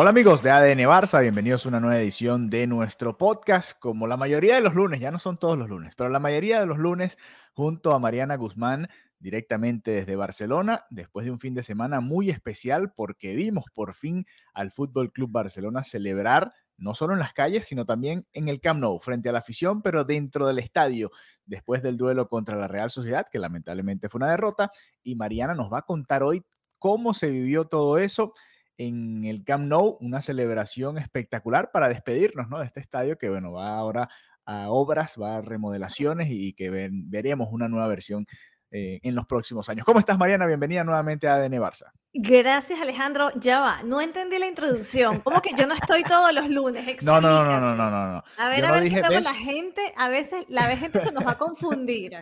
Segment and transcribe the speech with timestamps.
[0.00, 3.78] Hola amigos de ADN Barça, bienvenidos a una nueva edición de nuestro podcast.
[3.78, 6.58] Como la mayoría de los lunes, ya no son todos los lunes, pero la mayoría
[6.58, 7.18] de los lunes,
[7.52, 12.94] junto a Mariana Guzmán, directamente desde Barcelona, después de un fin de semana muy especial
[12.94, 17.84] porque vimos por fin al Fútbol Club Barcelona celebrar no solo en las calles, sino
[17.84, 21.10] también en el Camp Nou, frente a la afición, pero dentro del estadio,
[21.44, 24.70] después del duelo contra la Real Sociedad, que lamentablemente fue una derrota.
[25.02, 26.42] Y Mariana nos va a contar hoy
[26.78, 28.32] cómo se vivió todo eso
[28.80, 32.60] en el Camp Nou, una celebración espectacular para despedirnos ¿no?
[32.60, 34.08] de este estadio que, bueno, va ahora
[34.46, 38.26] a obras, va a remodelaciones y que ven, veremos una nueva versión
[38.70, 39.84] eh, en los próximos años.
[39.84, 40.46] ¿Cómo estás, Mariana?
[40.46, 41.92] Bienvenida nuevamente a ADN Barça.
[42.14, 43.30] Gracias, Alejandro.
[43.34, 45.20] Ya va, no entendí la introducción.
[45.20, 47.02] ¿Cómo que yo no estoy todos los lunes?
[47.02, 48.24] No, no, no, no, no, no, no.
[48.38, 49.22] A ver, Yo a no ver, dije, ¿ves?
[49.22, 52.16] la gente, a veces la gente se nos va a confundir.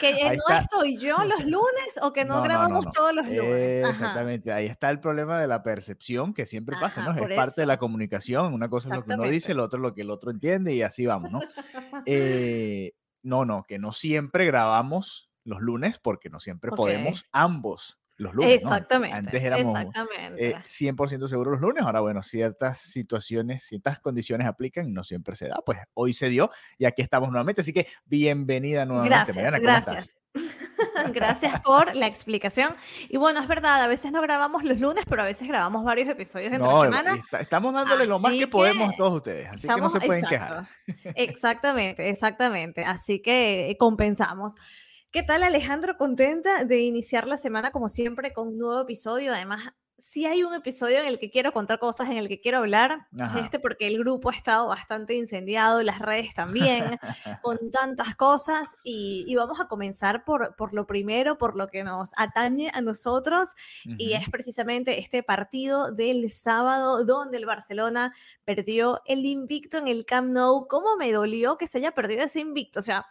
[0.00, 0.60] Que Ahí no está.
[0.60, 2.90] estoy yo los lunes o que no, No, no, no, grabamos no.
[2.90, 3.84] todos los lunes.
[3.84, 3.90] Ajá.
[3.92, 7.12] Exactamente, ahí está el problema de la percepción que siempre pasa, ¿no?
[7.26, 9.82] Es parte de la comunicación, una cosa es lo que uno dice, lo otro es
[9.82, 11.40] lo que el otro entiende y así vamos, ¿no?
[12.06, 18.34] Eh, no, no, que no siempre grabamos los lunes porque no siempre podemos ambos los
[18.34, 18.68] lunes, ¿no?
[18.68, 19.16] Exactamente.
[19.16, 20.48] Antes éramos exactamente.
[20.50, 25.34] eh, 100% seguros los lunes, ahora bueno, ciertas situaciones, ciertas condiciones aplican y no siempre
[25.34, 29.14] se da, pues hoy se dio y aquí estamos nuevamente, así que bienvenida nuevamente.
[29.16, 30.14] Gracias, Mariana, gracias.
[31.12, 32.74] Gracias por la explicación.
[33.08, 36.08] Y bueno, es verdad, a veces no grabamos los lunes, pero a veces grabamos varios
[36.08, 37.14] episodios entre No, semana.
[37.16, 40.24] está- estamos dándole lo más que podemos a todos ustedes, así que no se pueden
[40.24, 40.68] quejar.
[41.16, 42.84] Exactamente, exactamente.
[42.84, 44.54] Así que eh, compensamos.
[45.12, 45.96] ¿Qué tal, Alejandro?
[45.96, 49.34] Contenta de iniciar la semana como siempre con un nuevo episodio.
[49.34, 52.58] Además, sí hay un episodio en el que quiero contar cosas, en el que quiero
[52.58, 53.08] hablar.
[53.12, 53.40] Es Ajá.
[53.40, 56.84] este porque el grupo ha estado bastante incendiado, las redes también,
[57.42, 58.76] con tantas cosas.
[58.84, 62.80] Y, y vamos a comenzar por, por lo primero, por lo que nos atañe a
[62.80, 63.48] nosotros
[63.84, 70.06] y es precisamente este partido del sábado donde el Barcelona perdió el invicto en el
[70.06, 70.68] Camp Nou.
[70.68, 72.78] ¿Cómo me dolió que se haya perdido ese invicto?
[72.78, 73.06] O sea,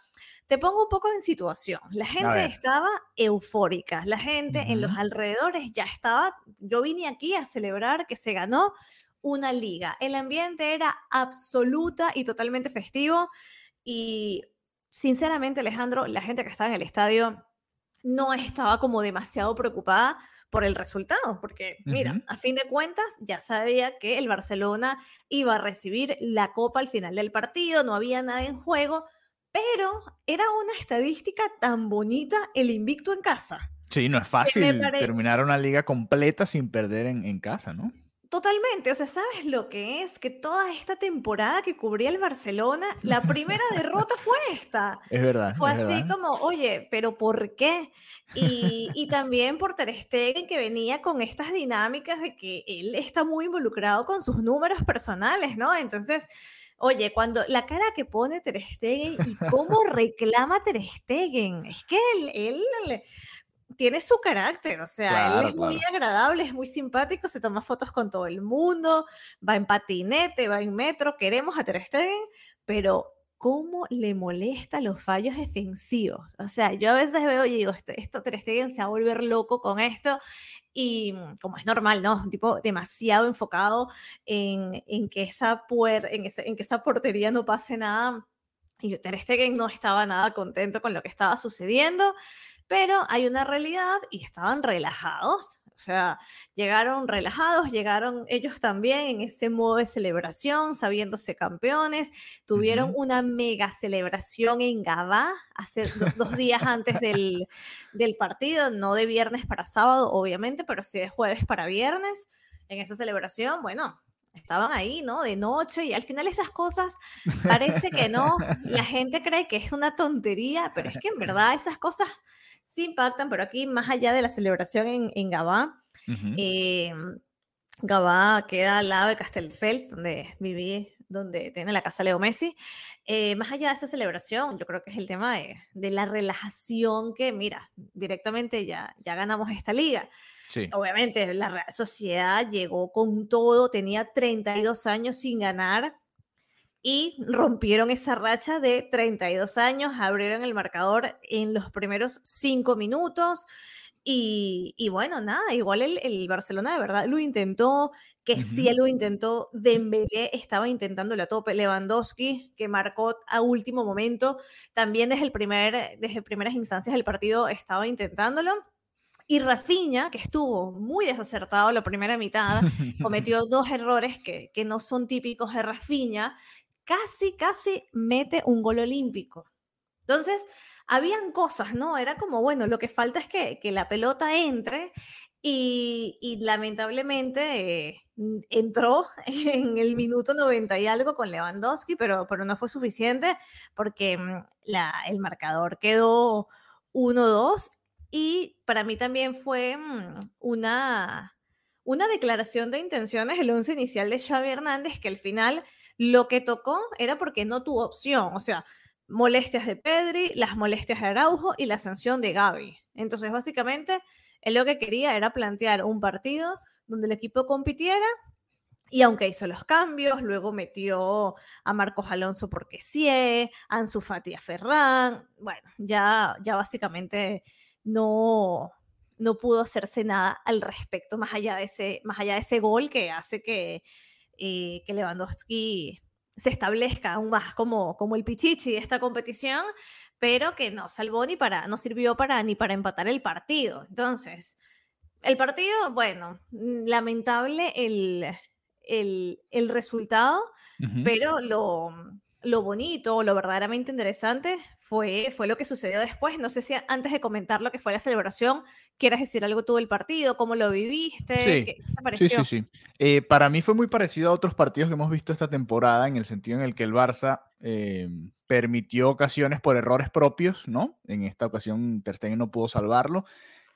[0.50, 1.78] te pongo un poco en situación.
[1.92, 6.36] La gente estaba eufórica, la gente en los alrededores ya estaba.
[6.58, 8.74] Yo vine aquí a celebrar que se ganó
[9.22, 9.96] una liga.
[10.00, 13.30] El ambiente era absoluta y totalmente festivo
[13.84, 14.42] y
[14.90, 17.46] sinceramente, Alejandro, la gente que estaba en el estadio
[18.02, 20.18] no estaba como demasiado preocupada
[20.50, 25.54] por el resultado, porque mira, a fin de cuentas ya sabía que el Barcelona iba
[25.54, 29.04] a recibir la copa al final del partido, no había nada en juego,
[29.52, 33.70] pero era una estadística tan bonita el invicto en casa.
[33.90, 37.92] Sí, no es fácil pare- terminar una liga completa sin perder en, en casa, ¿no?
[38.28, 40.20] Totalmente, o sea, ¿sabes lo que es?
[40.20, 45.00] Que toda esta temporada que cubría el Barcelona, la primera derrota fue esta.
[45.10, 45.56] Es verdad.
[45.56, 46.08] Fue es así verdad.
[46.14, 47.90] como, oye, pero ¿por qué?
[48.36, 53.24] Y, y también por Ter Stegen, que venía con estas dinámicas de que él está
[53.24, 55.74] muy involucrado con sus números personales, ¿no?
[55.74, 56.24] Entonces,
[56.80, 61.98] oye, cuando la cara que pone Ter Stegen y cómo reclama Ter Stegen, es que
[62.16, 63.02] él, él
[63.76, 67.60] tiene su carácter, o sea, Claro, él es muy agradable, es muy simpático, se toma
[67.60, 69.06] fotos con todo el mundo,
[69.46, 72.24] va en patinete, va en metro, queremos a Ter Stegen,
[72.64, 76.34] pero cómo le molesta los fallos defensivos.
[76.38, 78.88] O sea, yo a veces veo y digo, esto, esto Ter Stegen se va a
[78.88, 80.20] volver loco con esto
[80.74, 82.16] y mm, como es normal, ¿no?
[82.22, 83.88] Un tipo demasiado enfocado
[84.26, 88.26] en, en que esa puer, en, ese- en que esa portería no pase nada.
[88.82, 92.14] Y Ter Stegen no estaba nada contento con lo que estaba sucediendo,
[92.68, 95.62] pero hay una realidad y estaban relajados.
[95.80, 96.18] O sea,
[96.54, 102.10] llegaron relajados, llegaron ellos también en ese modo de celebración, sabiéndose campeones.
[102.44, 107.48] Tuvieron una mega celebración en Gabá hace do- dos días antes del,
[107.94, 112.28] del partido, no de viernes para sábado, obviamente, pero sí de jueves para viernes.
[112.68, 113.98] En esa celebración, bueno,
[114.34, 115.22] estaban ahí, ¿no?
[115.22, 116.94] De noche y al final esas cosas
[117.42, 118.36] parece que no.
[118.64, 122.06] La gente cree que es una tontería, pero es que en verdad esas cosas
[122.62, 126.34] sí impactan, pero aquí más allá de la celebración en, en Gabá, Ujú.
[126.36, 126.92] eh,
[127.82, 132.54] Gabá queda al lado de Castelldefels, donde viví donde tiene la casa Leo Messi.
[133.04, 136.06] Eh, más allá de esa celebración, yo creo que es el tema de, de, la
[136.06, 140.08] relajación que, mira, directamente ya, ya ganamos esta liga.
[140.48, 140.68] Sí.
[140.72, 145.96] Obviamente, la Real Sociedad llegó con todo, tenía 32 años sin ganar
[146.82, 153.46] y rompieron esa racha de 32 años, abrieron el marcador en los primeros cinco minutos.
[154.02, 157.92] Y, bueno, nada, igual el, Barcelona de verdad lo intentó,
[158.24, 164.38] que sí lo intentó, Dembélé estaba intentándolo a tope, Lewandowski, que marcó a último momento,
[164.72, 168.52] también desde, el primer, desde primeras instancias del partido estaba intentándolo.
[169.26, 172.62] Y Rafinha, que estuvo muy desacertado la primera mitad,
[173.00, 176.36] cometió dos errores que, que no son típicos de Rafinha,
[176.84, 179.46] casi, casi mete un gol olímpico.
[180.00, 180.44] Entonces,
[180.86, 181.98] habían cosas, ¿no?
[181.98, 184.92] Era como, bueno, lo que falta es que, que la pelota entre
[185.42, 188.00] y, y lamentablemente eh,
[188.50, 193.36] entró en el minuto 90 y algo con Lewandowski, pero, pero no fue suficiente
[193.74, 196.48] porque mm, la, el marcador quedó
[196.92, 197.70] 1-2
[198.10, 201.36] y para mí también fue mm, una,
[201.84, 205.64] una declaración de intenciones el once inicial de Xavi Hernández que al final
[206.00, 208.64] lo que tocó era porque no tuvo opción, o sea,
[209.06, 212.78] molestias de Pedri, las molestias de Araujo y la sanción de Gaby.
[212.94, 214.00] Entonces, básicamente,
[214.40, 218.06] él lo que quería era plantear un partido donde el equipo compitiera
[218.88, 224.32] y aunque hizo los cambios, luego metió a Marcos Alonso porque sí, a Ansu Fati
[224.32, 227.44] a Ferran, bueno, ya, ya básicamente
[227.84, 228.72] no,
[229.18, 232.88] no pudo hacerse nada al respecto, más allá de ese, más allá de ese gol
[232.88, 233.82] que hace que,
[234.40, 236.00] eh, que Lewandowski
[236.36, 239.64] se establezca aún más como, como el pichichi de esta competición,
[240.18, 243.86] pero que no salvó ni para, no sirvió para ni para empatar el partido.
[243.88, 244.56] Entonces,
[245.22, 248.24] el partido, bueno, mm, lamentable el,
[248.82, 250.40] el, el resultado,
[251.04, 251.90] pero lo,
[252.42, 256.38] lo bonito, lo verdaderamente interesante fue, fue lo que sucedió después.
[256.38, 258.62] No sé si antes de comentar lo que fue la celebración,
[258.96, 262.28] quieras decir algo tú del partido, cómo lo viviste, sí, ¿qué te pareció?
[262.28, 262.80] Sí, sí, sí.
[262.98, 266.16] Eh, para mí fue muy parecido a otros partidos que hemos visto esta temporada, en
[266.16, 268.08] el sentido en el que el Barça eh,
[268.46, 270.98] permitió ocasiones por errores propios, ¿no?
[271.06, 273.24] En esta ocasión Ter Stegen no pudo salvarlo,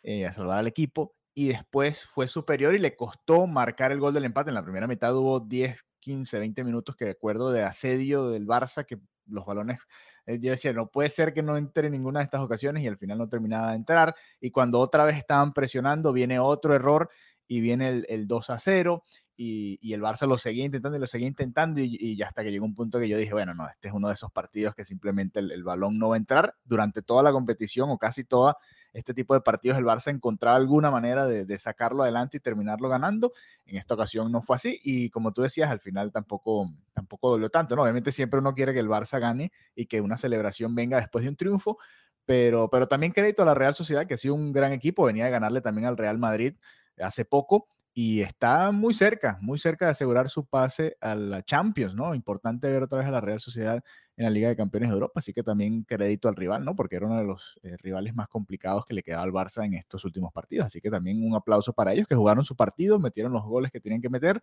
[0.02, 4.14] eh, a salvar al equipo, y después fue superior y le costó marcar el gol
[4.14, 4.50] del empate.
[4.50, 8.84] En la primera mitad hubo 10, 15, 20 minutos que recuerdo de asedio del Barça,
[8.84, 9.78] que los balones,
[10.26, 12.88] eh, yo decía, no puede ser que no entre en ninguna de estas ocasiones y
[12.88, 14.14] al final no terminaba de entrar.
[14.38, 17.08] Y cuando otra vez estaban presionando, viene otro error
[17.48, 19.02] y viene el, el 2 a 0
[19.36, 22.64] y, el Barça lo seguía intentando y lo seguía intentando y, y, hasta que llegó
[22.64, 25.40] un punto que yo dije, bueno, no, este es uno de esos partidos que simplemente
[25.40, 28.56] el, balón no va a entrar durante toda la competición o casi toda
[28.92, 32.88] este tipo de partidos el Barça encontraba alguna manera de, de, sacarlo adelante y terminarlo
[32.88, 33.32] ganando.
[33.66, 37.50] En esta ocasión no fue así y como tú decías, al final tampoco, tampoco dolió
[37.50, 37.74] tanto.
[37.74, 37.82] ¿no?
[37.82, 41.30] Obviamente siempre uno quiere que el Barça gane y que una celebración venga después de
[41.30, 41.78] un triunfo,
[42.24, 45.24] pero, pero también crédito a la Real Sociedad, que ha sido un gran equipo, venía
[45.24, 46.54] de ganarle también al Real Madrid
[46.98, 47.66] hace poco
[47.96, 52.12] y está muy cerca, muy cerca de asegurar su pase a la Champions, ¿no?
[52.12, 53.84] Importante ver otra vez a la Real Sociedad
[54.16, 56.74] en la Liga de Campeones de Europa, así que también crédito al rival, ¿no?
[56.74, 59.74] Porque era uno de los eh, rivales más complicados que le quedaba al Barça en
[59.74, 63.32] estos últimos partidos, así que también un aplauso para ellos que jugaron su partido, metieron
[63.32, 64.42] los goles que tenían que meter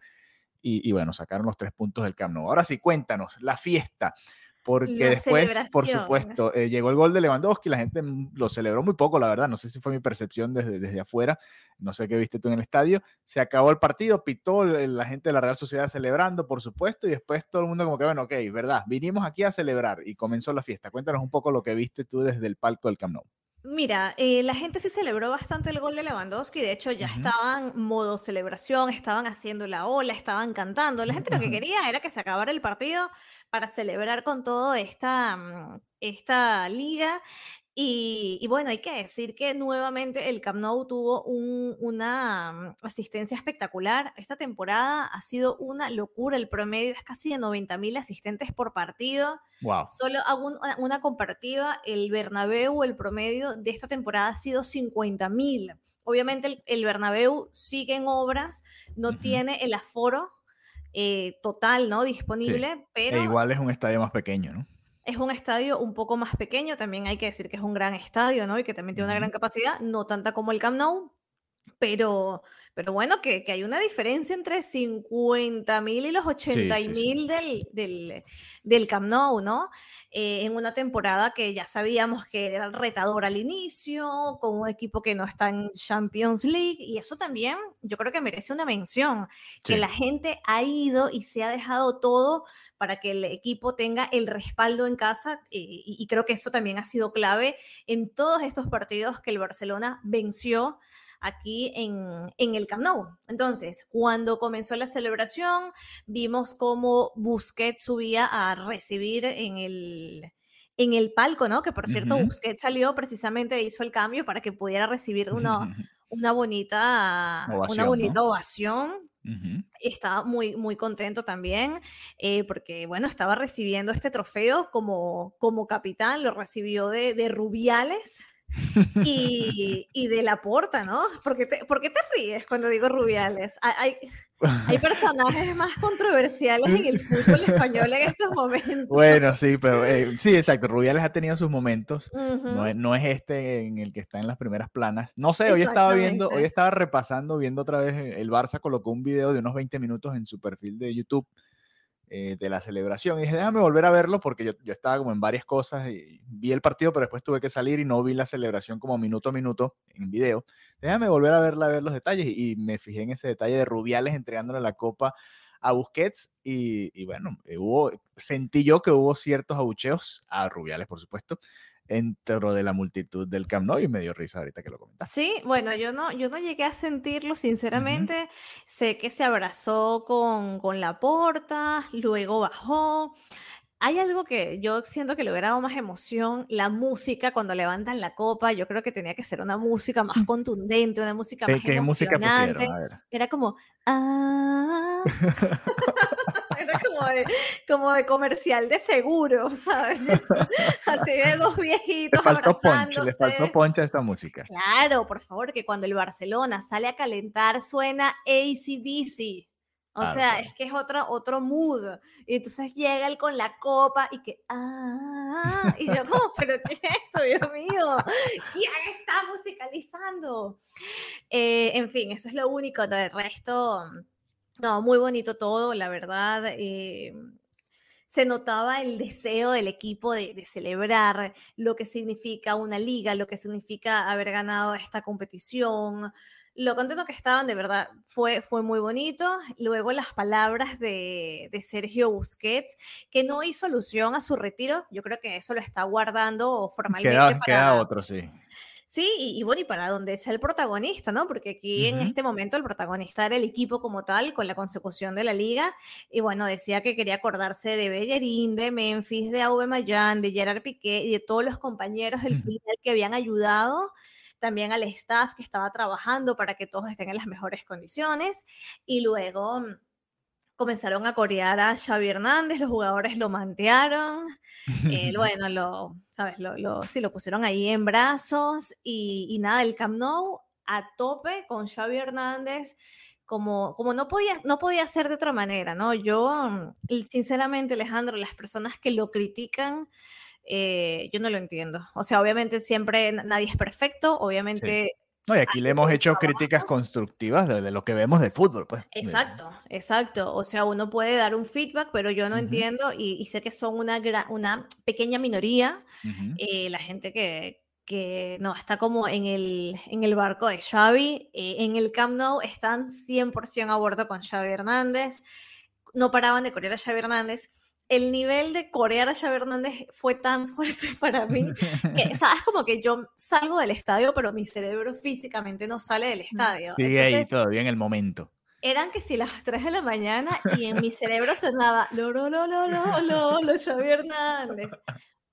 [0.61, 2.47] y, y bueno, sacaron los tres puntos del Camp Nou.
[2.47, 4.13] Ahora sí, cuéntanos, la fiesta
[4.63, 8.49] porque la después, por supuesto, eh, llegó el gol de Lewandowski, la gente mm, lo
[8.49, 11.39] celebró muy poco, la verdad, no sé si fue mi percepción desde, desde afuera,
[11.79, 15.29] no sé qué viste tú en el estadio, se acabó el partido, pitó la gente
[15.29, 18.23] de la Real Sociedad celebrando, por supuesto, y después todo el mundo como que, bueno,
[18.23, 20.91] ok, verdad, vinimos aquí a celebrar y comenzó la fiesta.
[20.91, 23.23] Cuéntanos un poco lo que viste tú desde el palco del Camp Nou.
[23.63, 27.73] Mira, eh, la gente sí celebró bastante el gol de Lewandowski, de hecho ya estaban
[27.79, 31.05] modo celebración, estaban haciendo la ola, estaban cantando.
[31.05, 33.07] La gente lo que quería era que se acabara el partido
[33.51, 37.21] para celebrar con todo esta, mm, esta liga.
[37.83, 42.85] Y, y, bueno, hay que decir que nuevamente el Camp Nou tuvo un, una mm,
[42.85, 44.13] asistencia espectacular.
[44.17, 46.37] Esta temporada ha sido una locura.
[46.37, 49.39] El promedio es casi de 90 mil asistentes por partido.
[49.61, 49.87] Wow.
[49.89, 51.81] Solo hago una, una, comparativa.
[51.83, 55.73] El Bernabéu, el promedio de esta temporada ha sido 50 mil.
[56.03, 58.63] Obviamente el, el, Bernabéu sigue en obras,
[58.95, 59.19] no uh -huh.
[59.19, 60.29] tiene el aforo
[60.93, 62.03] eh, total, ¿no?
[62.03, 62.85] Disponible, sí.
[62.93, 63.17] pero...
[63.17, 64.67] E igual es un estadio más pequeño, ¿no?
[65.11, 67.93] Es un estadio un poco más pequeño, también hay que decir que es un gran
[67.93, 68.57] estadio, ¿no?
[68.57, 71.11] Y que también tiene una gran capacidad, no tanta como el Camp Nou,
[71.79, 77.27] pero, pero bueno, que, que hay una diferencia entre 50 mil y los 80 mil
[77.27, 78.23] del, del,
[78.63, 79.69] del, Camp Nou, ¿no?
[80.11, 85.01] Eh, en una temporada que ya sabíamos que era retador al inicio, con un equipo
[85.01, 89.27] que no está en Champions League, y eso también yo creo que merece una mención,
[89.63, 92.45] que la gente ha ido y se ha dejado todo
[92.77, 96.79] para que el equipo tenga el respaldo en casa eh, y, creo que eso también
[96.79, 100.79] ha sido clave en todos estos partidos que el Barcelona venció
[101.21, 103.07] aquí en, en, el Camp Nou.
[103.27, 105.71] Entonces, cuando comenzó la celebración,
[106.07, 110.33] vimos cómo Busquets subía a recibir en el,
[110.77, 111.61] en el palco, ¿no?
[111.61, 115.59] Que por cierto, Busquets salió precisamente, hizo el cambio para que pudiera recibir una,
[116.09, 118.91] una bonita una bonita ovación.
[119.79, 121.79] Estaba muy, muy contento también,
[122.17, 128.17] eh, porque, bueno, estaba recibiendo este trofeo como, como capitán, lo recibió de, de Rubiales,
[129.03, 131.01] y, y, de la porta, ¿no?
[131.23, 133.57] ¿Por qué, te, ¿Por qué, te, ríes cuando digo Rubiales?
[133.61, 133.95] Hay,
[134.67, 138.87] hay, personajes más controversiales en el fútbol español en estos momentos.
[138.87, 140.67] Bueno, sí, pero eh, sí, exacto.
[140.67, 142.11] Rubiales ha tenido sus momentos.
[142.13, 145.13] no, es, no, es, este en el que está en las primeras planas.
[145.15, 149.03] No sé, hoy estaba viendo, hoy estaba repasando, viendo otra vez el Barça colocó un
[149.03, 151.27] video de unos 20 minutos en su perfil de YouTube
[152.13, 153.17] eh, de la celebración.
[153.17, 156.19] Y dije, déjame volver a verlo porque yo, yo, estaba como en varias cosas y
[156.27, 159.29] vi el partido, pero después tuve que salir y no vi la celebración como minuto
[159.29, 160.43] a minuto en video.
[160.81, 163.63] Déjame volver a verla, a ver los detalles y, me fijé en ese detalle de
[163.63, 165.13] Rubiales entregándole la copa
[165.61, 170.87] a Busquets y, y bueno, eh, hubo, sentí yo que hubo ciertos abucheos a Rubiales,
[170.87, 171.39] por supuesto,
[171.91, 175.13] dentro de la multitud del Camp Nou y me dio risa ahorita que lo comentaste.
[175.13, 178.29] Sí, bueno, yo no, yo no llegué a sentirlo, sinceramente.
[178.65, 183.13] Sé que se abrazó con, con la porta, luego bajó.
[183.83, 187.99] Hay algo que yo siento que le hubiera dado más emoción, la música cuando levantan
[187.99, 191.61] la copa, yo creo que tenía que ser una música más contundente, una música más
[191.65, 192.69] ¿Qué, emocionante.
[192.69, 193.57] Música Era como,
[193.87, 195.01] ah.
[195.03, 195.05] Era
[195.65, 196.20] como
[197.11, 197.25] de,
[197.67, 199.99] como de comercial de seguro, ¿sabes?
[200.85, 202.23] Así de dos viejitos.
[202.25, 204.43] Le faltó poncho, le faltó poncho a esta música.
[204.43, 209.51] Claro, por favor, que cuando el Barcelona sale a calentar suena ACDC.
[209.93, 211.99] O sea, es que es otro, otro mood.
[212.25, 216.73] Y entonces llega él con la copa y que, ah, y yo como, pero ¿qué
[216.73, 217.97] es esto, Dios mío?
[218.53, 220.57] ¿Quién está musicalizando?
[221.29, 222.87] Eh, en fin, eso es lo único.
[222.87, 223.83] Del resto,
[224.61, 226.43] no, muy bonito todo, la verdad.
[226.47, 227.13] Eh,
[228.07, 233.27] se notaba el deseo del equipo de, de, celebrar lo que significa una liga, lo
[233.27, 236.11] que significa haber ganado esta competición,
[236.53, 239.25] lo contento que estaban, de verdad, fue, fue muy bonito.
[239.57, 242.77] Luego las palabras de, de, Sergio Busquets,
[243.09, 247.15] que no hizo alusión a su retiro, yo creo que eso lo está guardando formalmente.
[247.15, 247.39] Queda, para...
[247.39, 248.29] queda otro, sí.
[248.93, 251.25] Sí, y, bueno, y para donde es el protagonista, ¿no?
[251.25, 255.15] Porque aquí en este momento el protagonista era el equipo como tal, con la consecución
[255.15, 255.73] de la liga.
[256.09, 261.05] Y bueno, decía que quería acordarse de Bellerín, de Memphis, de Aubameyang, de Gerard Piqué
[261.05, 263.93] y de todos los compañeros del final que habían ayudado
[264.39, 268.43] también al staff que estaba trabajando para que todos estén en las mejores condiciones.
[268.85, 269.77] Y luego mm,
[270.61, 274.27] comenzaron a corear a Xavi Hernández, los jugadores lo mantearon,
[274.91, 276.37] eh, bueno, lo, ¿sabes?
[276.37, 280.87] Lo, lo, sí, lo pusieron ahí en brazos y, y, nada, el Camp Nou a
[280.97, 282.77] tope con Xavi Hernández,
[283.25, 285.95] como, como no, podía, no podía ser de otra manera, ¿no?
[285.95, 289.89] Yo, mm, sinceramente, Alejandro, las personas que lo critican,
[290.45, 291.79] eh, yo no lo entiendo.
[291.95, 294.95] O sea, obviamente siempre nadie es perfecto, obviamente...
[295.27, 298.83] No, y aquí le hemos hecho críticas constructivas de, lo que vemos de fútbol, pues.
[298.91, 300.33] Exacto, exacto.
[300.33, 303.77] O sea, uno puede dar un feedback, pero yo no entiendo y, sé que son
[303.77, 305.83] una, una pequeña minoría,
[306.37, 311.29] eh, la gente que, que no, está como en el, en el barco de Xavi.
[311.33, 315.23] Eh, en el Camp Nou están 100% a bordo con Xavi Hernández.
[315.93, 317.51] No paraban de correr a Xavi Hernández
[317.91, 321.51] el nivel de corear a Xavi Hernández fue tan fuerte para mí
[321.95, 322.41] que, ¿sabes?
[322.43, 326.73] Como que yo salgo del estadio, pero mi cerebro físicamente no sale del estadio.
[326.77, 328.31] Sigue ahí todavía en el momento.
[328.61, 332.29] Eran que si las 3 de la mañana y en mi cerebro sonaba lo, lo,
[332.29, 334.71] lo, lo, lo, lo, lo, Xavi Hernández.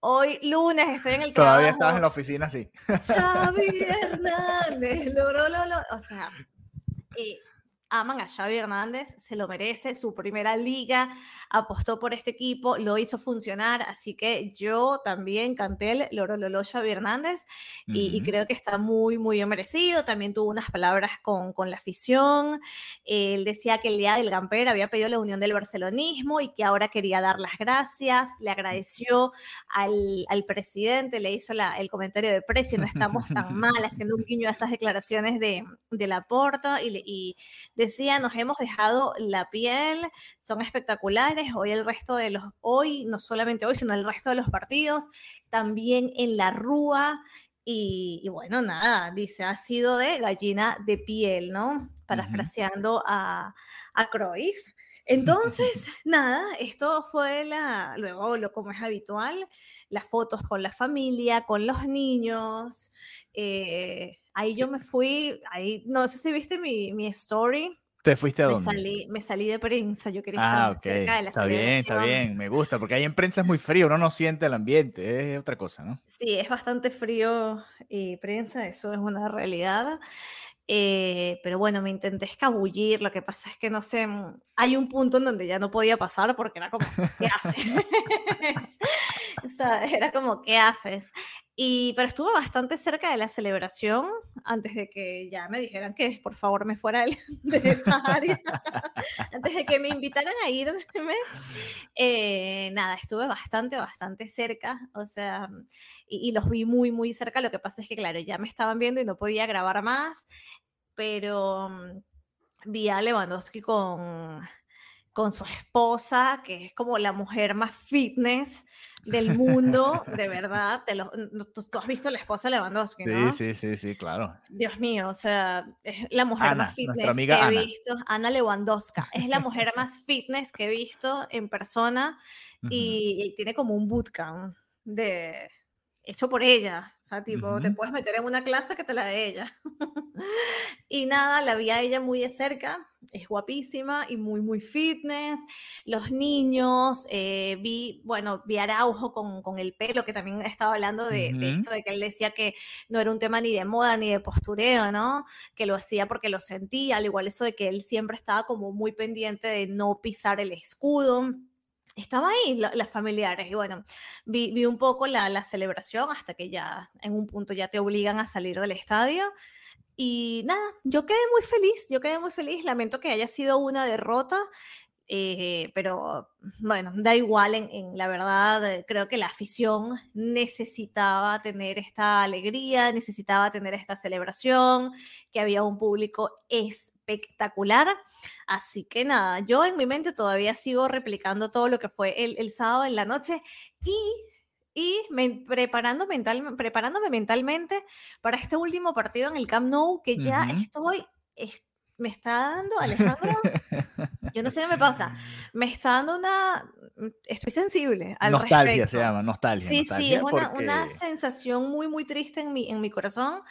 [0.00, 1.56] Hoy lunes estoy en el trabajo.
[1.56, 2.68] Todavía estabas en la oficina, sí.
[2.86, 5.76] Xavi Hernández, lo, lo, lo, lo.
[5.92, 6.30] O sea,
[7.16, 7.38] eh,
[7.90, 11.16] aman a Xavi Hernández, se lo merece, su primera liga,
[11.50, 16.62] apostó por este equipo, lo hizo funcionar, así que yo también canté el Loro Lolo
[16.62, 17.46] Xavi Hernández
[17.86, 20.04] y, y, creo que está muy, muy merecido.
[20.04, 22.60] También tuvo unas palabras con, con la afición.
[23.04, 26.64] Él decía que el día del Gamper había pedido la unión del barcelonismo y que
[26.64, 28.28] ahora quería dar las gracias.
[28.40, 29.32] Le agradeció
[29.68, 34.16] al, al presidente, le hizo la, el comentario de precio, no estamos tan mal, haciendo
[34.16, 36.08] un guiño a esas declaraciones de, de
[36.82, 37.36] y, y
[37.78, 40.06] decía, nos hemos dejado la piel,
[40.40, 41.54] son espectaculares.
[41.54, 45.08] Hoy el resto de los, hoy, no solamente hoy, sino el resto de los partidos,
[45.48, 47.22] también en la Rúa.
[47.64, 51.88] Y, y, bueno, nada, dice, ha sido de gallina de piel, ¿no?
[52.06, 53.54] Parafraseando a,
[53.94, 54.58] a Cruyff.
[55.06, 59.48] Entonces, nada, esto fue la, luego lo como es habitual,
[59.88, 62.92] las fotos con la familia, con los niños.
[63.32, 68.44] Eh, ahí yo me fui, ahí, no sé si viste mi, mi story, ¿Te fuiste
[68.44, 68.64] a me dónde?
[68.64, 70.96] Salí, me salí de prensa, yo quería ah, estar ok.
[70.96, 73.58] cerca de la Está bien, está bien, me gusta, porque ahí en prensa es muy
[73.58, 76.00] frío, uno no siente el ambiente, es otra cosa, ¿no?
[76.06, 79.98] Sí, es bastante frío eh, prensa, eso es una realidad.
[80.68, 84.76] Eh, pero bueno, me intenté escabullir, lo que pasa es que no sé, mm, hay
[84.76, 86.86] un punto en donde ya no podía pasar porque era como,
[87.18, 87.56] ¿qué haces?
[89.44, 91.10] o sea, era como, ¿qué haces?
[91.60, 94.06] Y, pero estuve bastante cerca de la celebración
[94.44, 97.04] antes de que ya me dijeran que por favor me fuera
[97.42, 98.40] de esa área,
[99.32, 100.84] antes de que me invitaran a irme.
[101.96, 105.48] Eh, nada, estuve bastante, bastante cerca, o sea,
[106.06, 107.40] y, los vi muy, muy cerca.
[107.40, 110.28] Lo que pasa es que, claro, ya me estaban viendo y no podía grabar más,
[110.94, 112.02] pero um,
[112.66, 114.46] vi a Lewandowski con,
[115.18, 118.64] con su esposa, que es como la mujer más fitness
[119.04, 120.84] del mundo, de verdad.
[120.86, 123.32] Te lo, tú, tú, has visto la esposa de Lewandowski, ¿no?
[123.32, 124.32] Sí, sí, sí, sí, claro.
[124.48, 127.50] Dios mío, o sea, es la mujer Ana, más fitness que he Ana.
[127.50, 127.96] visto.
[128.06, 129.08] Ana Lewandowska.
[129.12, 132.16] Es la mujer más fitness que he visto en persona
[132.62, 132.70] uh -huh.
[132.70, 135.50] y, y, tiene como un bootcamp de
[136.08, 136.94] hecho por ella.
[137.02, 137.62] O sea, tipo, uh -huh.
[137.62, 139.60] te puedes meter en una clase que te la de ella.
[140.88, 142.78] y nada, la vi a ella muy de cerca.
[143.12, 145.38] Es guapísima y muy, muy fitness.
[145.84, 150.74] Los niños, eh, vi, bueno, vi a Araujo con, con, el pelo, que también estaba
[150.74, 151.38] hablando de, uh -huh.
[151.38, 152.54] de, esto, de que él decía que
[152.88, 155.26] no era un tema ni de moda ni de postureo, ¿no?
[155.54, 158.72] Que lo hacía porque lo sentía, al igual eso de que él siempre estaba como
[158.72, 161.34] muy pendiente de no pisar el escudo
[162.00, 163.84] estaba ahí las familiares y bueno,
[164.24, 167.78] vi, vi un poco la, la, celebración hasta que ya en un punto ya te
[167.78, 169.24] obligan a salir del estadio.
[169.96, 173.84] Y nada, yo quedé muy feliz, yo quedé muy feliz, lamento que haya sido una
[173.84, 174.40] derrota,
[175.08, 176.28] eh, pero
[176.60, 183.50] bueno, da igual, en, la verdad creo que la afición necesitaba tener esta alegría, necesitaba
[183.50, 184.92] tener esta celebración,
[185.32, 186.30] que había un público
[187.08, 187.88] espectacular.
[188.46, 192.36] Así que nada, yo en mi mente todavía sigo replicando todo lo que fue el,
[192.38, 193.42] el sábado en la noche
[193.84, 193.96] y
[194.74, 197.84] y me, preparando mental, preparándome mentalmente
[198.20, 200.62] para este último partido en el Camp Nou, que ya uh -huh.
[200.62, 201.64] estoy, es,
[201.96, 203.36] me está dando, Alejandro,
[204.34, 205.16] yo no sé qué me pasa,
[205.52, 206.72] me está dando una,
[207.24, 208.90] estoy sensible al Nostalgia respecto.
[208.90, 209.68] se llama, nostalgia.
[209.68, 210.64] Sí, nostalgia sí, es una, porque...
[210.64, 213.42] una sensación muy, muy triste en mi, en mi corazón,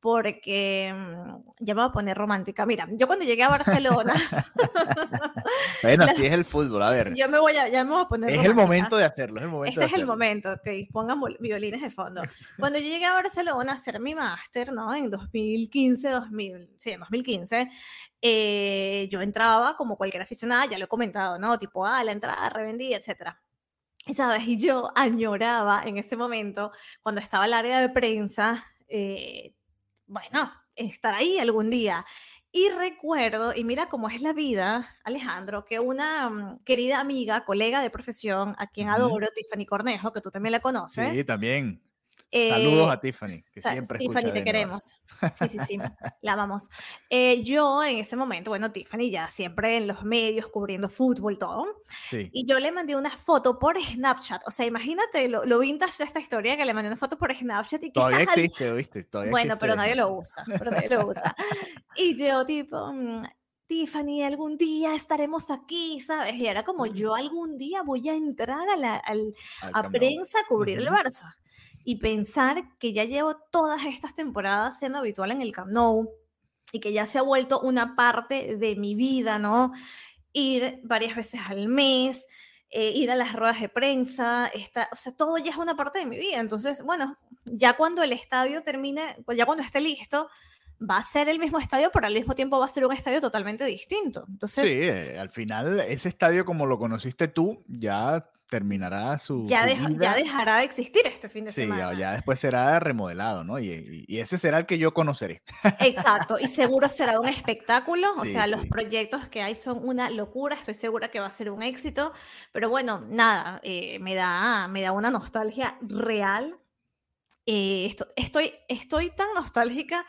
[0.00, 2.64] porque mm, ya me voy a poner romántica.
[2.66, 4.14] Mira, yo cuando llegué a Barcelona.
[5.82, 7.14] bueno, así es el fútbol, a ver.
[7.14, 8.30] Yo me voy a, ya me voy a poner.
[8.30, 8.50] Es romántica.
[8.50, 9.80] el momento de hacerlo, es el momento.
[9.80, 12.22] Este es el momento, ok, pongan violines de fondo.
[12.58, 14.94] Cuando yo llegué a Barcelona a hacer mi máster, ¿no?
[14.94, 17.70] En 2015, 2000, sí, en 2015,
[18.22, 21.58] eh, yo entraba como cualquier aficionada, ya lo he comentado, ¿no?
[21.58, 23.40] Tipo, ah, la entrada revendida, etcétera.
[24.12, 24.46] ¿Sabes?
[24.46, 29.54] Y yo añoraba en ese momento, cuando estaba el área de prensa, eh,
[30.08, 32.04] bueno, estar ahí algún día.
[32.50, 37.82] Y recuerdo, y mira cómo es la vida, Alejandro, que una um, querida amiga, colega
[37.82, 38.96] de profesión, a quien uh -huh.
[38.96, 41.14] adoro, Tiffany Cornejo, que tú también la conoces.
[41.14, 41.82] Sí, también.
[42.30, 45.00] Eh, Saludos a Tiffany, que siempre Tiffany, te queremos.
[45.32, 45.78] Sí, sí, sí,
[46.20, 46.68] la amamos.
[47.08, 51.82] Eh, yo en ese momento, bueno, Tiffany ya siempre en los medios cubriendo fútbol, todo.
[52.04, 52.28] Sí.
[52.32, 54.42] Y yo le mandé una foto por Snapchat.
[54.46, 57.34] O sea, imagínate lo, lo vintage de esta historia, que le mandé una foto por
[57.34, 57.92] Snapchat y.
[57.92, 59.04] Todavía existe, ¿viste?
[59.04, 61.34] Todavía bueno, existe pero nadie lo usa, pero nadie lo usa.
[61.96, 62.92] Y yo tipo...
[62.92, 63.24] Mmm,
[63.66, 66.34] Tiffany, algún día estaremos aquí, ¿sabes?
[66.36, 70.40] Y era como, yo algún día voy a entrar a, la, al, al a prensa
[70.40, 70.86] a cubrir uh -huh.
[70.86, 71.36] el Barça
[71.84, 76.10] y pensar que ya llevo todas estas temporadas siendo habitual en el Camp Nou
[76.72, 79.72] y que ya se ha vuelto una parte de mi vida, ¿no?
[80.32, 82.26] Ir varias veces al mes,
[82.70, 86.00] eh, ir a las ruedas de prensa, esta, o sea, todo ya es una parte
[86.00, 86.38] de mi vida.
[86.38, 90.28] Entonces, bueno, ya cuando el estadio termine, ya cuando esté listo,
[90.78, 93.20] va a ser el mismo estadio, pero al mismo tiempo va a ser un estadio
[93.20, 94.24] totalmente distinto.
[94.28, 99.62] Entonces, sí, eh, al final ese estadio como lo conociste tú ya terminará su, ya,
[99.68, 100.14] su ya vida.
[100.14, 101.92] dejará de existir este fin de Sí, ya, semana.
[101.98, 103.58] ya después será remodelado, ¿no?
[103.58, 105.42] Y, y- y ese será el que yo conoceré.
[105.80, 110.10] Exacto, y seguro será un espectáculo, o Sí, sea, los proyectos que hay son una
[110.10, 112.12] locura, estoy segura que va a ser un éxito,
[112.52, 116.58] pero bueno, nada, eh, me da, me da una nostalgia real.
[117.46, 120.04] Eh, esto- estoy, estoy tan nostálgica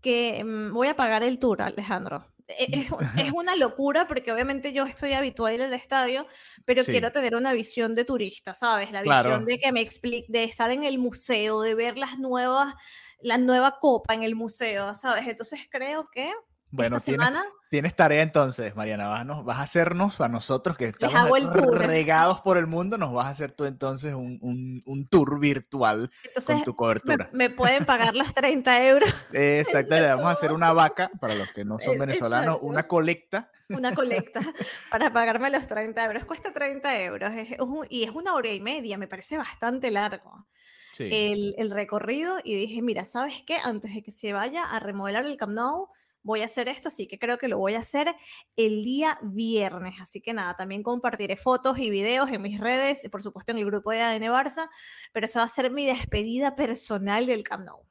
[0.00, 2.26] que mm, voy a pagar el tour, Alejandro.
[2.48, 6.26] E- Es, es una locura porque obviamente yo estoy habitual en el estadio,
[6.64, 6.92] pero Sí.
[6.92, 8.92] quiero tener una visión de turista, ¿sabes?
[8.92, 9.32] La Claro.
[9.32, 12.74] visión de que me explique, de estar en el museo, de ver las nuevas,
[13.20, 15.26] la nueva copa en el museo, ¿sabes?
[15.28, 16.32] Entonces creo que
[16.76, 19.08] Bueno, esta tienes, semana tienes tarea entonces, Mariana.
[19.08, 21.30] Vas, a nos- vas a hacernos, a nosotros que estamos
[21.72, 26.10] regados por el mundo, nos vas a hacer tú entonces un, un- un tour virtual
[26.24, 27.30] entonces con tu me, cobertura.
[27.32, 31.48] me pueden pagar los 30 euros, Exacto, le vamos a hacer una vaca, para los
[31.52, 32.66] que no son Eh, venezolanos, exacto.
[32.66, 33.50] una colecta.
[33.68, 34.40] una colecta
[34.90, 36.24] para pagarme los 30 euros.
[36.24, 40.46] Cuesta 30 euros es un- y es una hora y media, me parece bastante largo.
[40.92, 41.10] Sí.
[41.12, 43.58] el, el recorrido y dije, mira, ¿sabes qué?
[43.62, 45.88] Antes de que se vaya a remodelar el Camp Nou,
[46.26, 48.14] voy a hacer esto, así que creo que lo voy a hacer
[48.56, 49.94] el día viernes.
[50.00, 53.58] Así que nada, también compartiré fotos y videos en mis redes, y por supuesto en
[53.58, 54.68] el grupo de ADN Barça,
[55.12, 57.86] pero esa va a ser mi despedida personal del Camp Nou.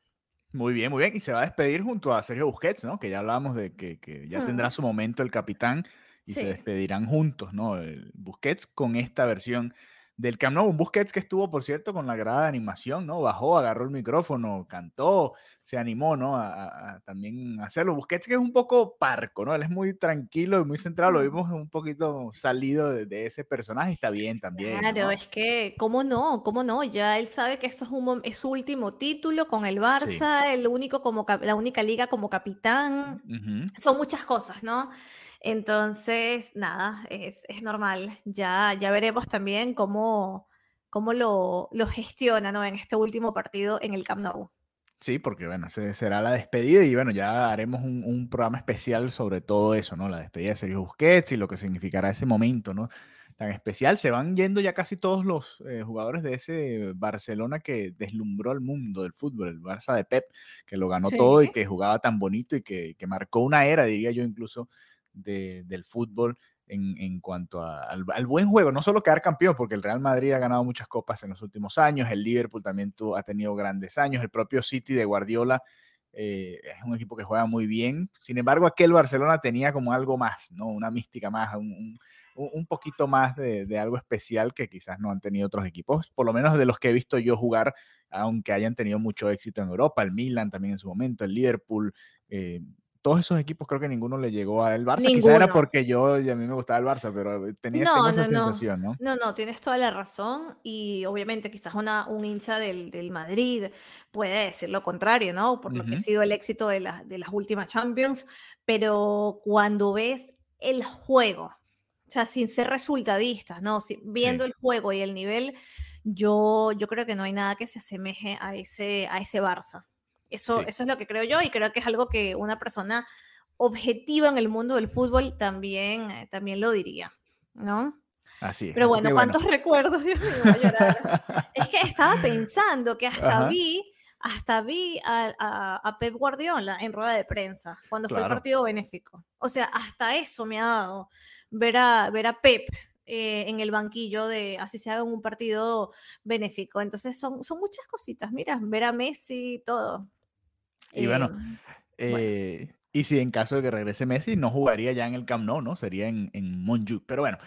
[0.52, 1.16] Muy bien, muy bien.
[1.16, 3.00] Y se va a despedir junto a Sergio Busquets, ¿no?
[3.00, 4.72] Que ya hablábamos de que, que ya tendrá Mm.
[4.72, 5.86] su momento el capitán
[6.26, 6.46] y se Sí.
[6.48, 7.78] despedirán juntos, ¿no?
[7.78, 9.74] El Busquets con esta versión
[10.18, 10.68] del Camp Nou.
[10.70, 13.22] Un Busquets que estuvo, por cierto, con la grada de animación, ¿no?
[13.22, 16.38] Bajó, agarró el micrófono, cantó, se animó, ¿no?
[16.38, 17.96] A, a- a también hacerlo.
[17.96, 19.54] Busquets que es un poco parco, ¿no?
[19.56, 21.12] Él es muy tranquilo y muy centrado.
[21.14, 23.92] Lo vimos un poquito salido de, de ese personaje.
[23.94, 25.12] Está bien también, Claro, ¿no?
[25.12, 26.42] es que, ¿cómo no?
[26.44, 26.82] ¿Cómo no?
[26.84, 30.66] Ya él sabe que eso es, un, es su último título con el Barça, el
[30.68, 33.22] único como, la única liga como capitán.
[33.26, 33.66] Ujú.
[33.78, 34.90] son muchas cosas, ¿no?
[35.46, 38.18] Entonces, nada, es, es normal.
[38.26, 40.50] Ya, ya veremos también cómo,
[40.90, 42.66] cómo lo, lo gestiona, ¿no?
[42.66, 44.50] En este último partido en el Camp Nou.
[45.00, 49.12] Sí, porque bueno, se- será la despedida y bueno, ya haremos un, un programa especial
[49.12, 50.10] sobre todo eso, ¿no?
[50.10, 52.90] La despedida de Sergio Busquets y lo que significará ese momento, ¿no?
[53.36, 54.00] Tan especial.
[54.00, 58.62] Se van yendo ya casi todos los eh, jugadores de ese Barcelona que deslumbró al
[58.62, 60.24] mundo del fútbol, el Barça de Pep,
[60.66, 63.84] que lo ganó todo y que jugaba tan bonito y que, que marcó una era,
[63.86, 64.70] diría yo incluso,
[65.16, 69.84] de- del fútbol en, en cuanto al, buen juego, no solo quedar campeón, porque el
[69.84, 73.24] Real Madrid ha ganado muchas copas en los últimos años, el Liverpool también tu- ha
[73.24, 75.62] tenido grandes años, el propio City de Guardiola
[76.14, 80.18] eh, es un equipo que juega muy bien, sin embargo aquel Barcelona tenía como algo
[80.18, 80.68] más, ¿no?
[80.68, 82.00] Una mística más, un-
[82.36, 86.26] un poquito más de, de algo especial que quizás no han tenido otros equipos, por
[86.26, 87.74] lo menos de los que he visto yo jugar,
[88.10, 91.94] aunque hayan tenido mucho éxito en Europa, el Milan también en su momento, el Liverpool,
[92.30, 92.62] eh,
[93.06, 95.06] todos esos equipos creo que ninguno le llegó al Barça.
[95.06, 95.54] Quizás era Ninguno.
[95.54, 98.44] porque yo y a mí me gustaba el Barça, pero tenía No, esa no, no.
[98.46, 98.96] sensación, ¿no?
[99.00, 103.66] No, no, tienes toda la razón y obviamente quizás una, un hincha del, del Madrid
[104.10, 105.62] puede decir lo contrario, ¿no?
[105.62, 108.26] Por lo que ha sido el éxito de, la- de las últimas Champions,
[108.66, 111.46] pero cuando ves el juego,
[112.08, 113.82] o sea, sin ser resultadistas, ¿no?
[113.82, 114.48] Si- viendo Sí.
[114.50, 115.54] el juego y el nivel,
[116.04, 119.86] yo, yo creo que no hay nada que se asemeje a ese, a ese Barça.
[120.36, 120.66] Eso, Sí.
[120.68, 123.06] eso es lo que creo yo y creo que es algo que una persona
[123.58, 127.12] objetiva en el mundo del fútbol también, eh, también lo diría,
[127.54, 128.00] ¿no?
[128.42, 128.74] Así es.
[128.74, 130.04] Pero bueno, ¿cuántos recuerdos?
[130.06, 130.98] Dios mío, voy a llorar.
[131.54, 133.48] Es que estaba pensando que hasta Ajá.
[133.48, 133.82] vi,
[134.20, 138.36] hasta vi a, a- a Pep Guardiola en rueda de prensa cuando fue el Claro.
[138.36, 139.24] partido benéfico.
[139.38, 141.10] O sea, hasta eso me ha dado
[141.50, 142.68] ver a, ver a Pep
[143.06, 145.94] eh, en el banquillo de así se haga un partido
[146.26, 146.82] benéfico.
[146.82, 148.32] Entonces son, son muchas cositas.
[148.34, 150.10] Mira, ver a Messi, todo.
[150.94, 151.26] Y bueno,
[151.98, 152.18] Eh, bueno.
[152.20, 155.44] Eh, y si en caso de que regrese Messi, no jugaría ya en el Camp
[155.46, 155.76] Nou, ¿no?
[155.76, 157.04] Sería en, en Montjuic.
[157.06, 157.38] Pero bueno,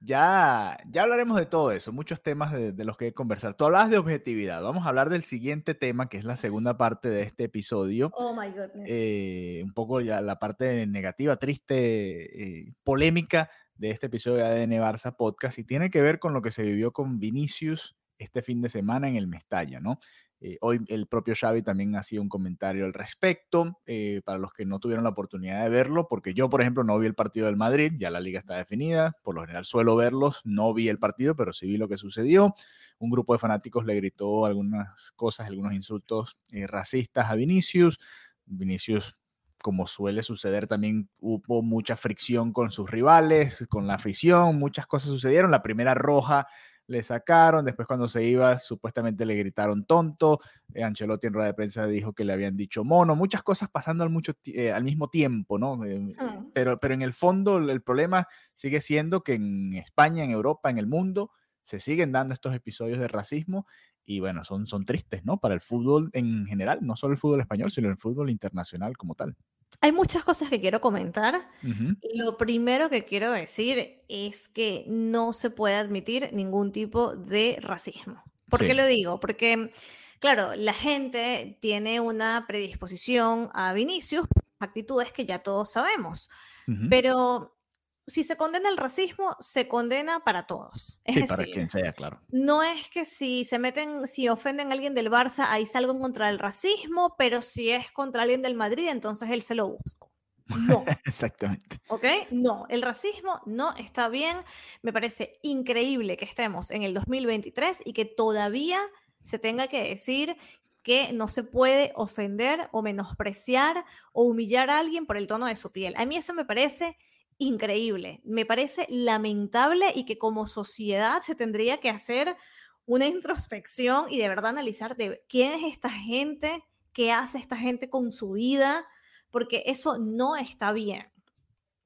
[0.00, 3.54] ya, ya hablaremos de todo eso, muchos temas de, de los que conversar.
[3.54, 4.62] Tú hablabas de objetividad.
[4.62, 8.10] Vamos a hablar del siguiente tema, que es la segunda parte de este episodio.
[8.14, 8.86] Oh my goodness.
[8.86, 14.72] eh, un poco ya la parte negativa, triste, eh, polémica de este episodio de ADN
[14.82, 18.60] Barça Podcast y tiene que ver con lo que se vivió con Vinicius este fin
[18.60, 19.98] de semana en el Mestalla, ¿no?
[20.40, 24.64] Eh, hoy el propio Xavi también hacía un comentario al respecto, eh, para los que
[24.64, 27.56] no tuvieron la oportunidad de verlo, porque yo, por ejemplo, no vi el partido del
[27.56, 31.34] Madrid, ya la liga está definida, por lo general suelo verlos, no vi el partido,
[31.34, 32.54] pero sí vi lo que sucedió.
[32.98, 37.98] Un grupo de fanáticos le gritó algunas cosas, algunos insultos eh, racistas a Vinicius.
[38.46, 39.18] Vinicius,
[39.60, 45.10] como suele suceder, también hubo mucha fricción con sus rivales, con la afición, muchas cosas
[45.10, 45.50] sucedieron.
[45.50, 46.46] La primera roja
[46.88, 50.40] le sacaron, después cuando se iba supuestamente le gritaron tonto,
[50.74, 54.02] eh, Ancelotti en rueda de prensa dijo que le habían dicho mono, muchas cosas pasando
[54.04, 55.84] al, mucho, eh, al mismo tiempo, ¿no?
[55.84, 56.50] Eh, Mm.
[56.54, 60.78] pero, pero en el fondo el problema sigue siendo que en España, en Europa, en
[60.78, 61.30] el mundo,
[61.62, 63.66] se siguen dando estos episodios de racismo
[64.04, 65.38] y bueno, son, son tristes, ¿no?
[65.38, 69.14] Para el fútbol en general, no solo el fútbol español, sino el fútbol internacional como
[69.14, 69.36] tal.
[69.80, 71.48] Hay muchas cosas que quiero comentar.
[72.14, 78.22] Lo primero que quiero decir es que no se puede admitir ningún tipo de racismo.
[78.48, 79.20] ¿Por qué lo digo?
[79.20, 79.70] Porque,
[80.20, 84.26] claro, la gente tiene una predisposición a Vinicius,
[84.58, 86.28] actitudes que ya todos sabemos,
[86.66, 86.88] Ujú.
[86.88, 87.57] pero
[88.08, 91.00] si se condena el racismo, se condena para todos.
[91.04, 92.20] Es Sí, para quien sea, claro.
[92.30, 96.28] no es que si se meten, si ofenden a alguien del Barça, ahí salgo contra
[96.30, 100.06] el racismo, pero si es contra alguien del Madrid, entonces él se lo busca.
[100.56, 100.84] No.
[101.04, 101.78] Exactamente.
[101.88, 102.04] ¿Ok?
[102.30, 104.38] No, el racismo no está bien.
[104.82, 108.80] Me parece increíble que estemos en el 2023 y que todavía
[109.22, 110.36] se tenga que decir
[110.82, 115.56] que no se puede ofender o menospreciar o humillar a alguien por el tono de
[115.56, 115.94] su piel.
[115.98, 116.96] A mí eso me parece
[117.38, 122.36] increíble, me parece lamentable y que como sociedad se tendría que hacer
[122.84, 127.88] una introspección y de verdad analizar de quién es esta gente, qué hace esta gente
[127.88, 128.86] con su vida,
[129.30, 131.12] porque eso no está bien.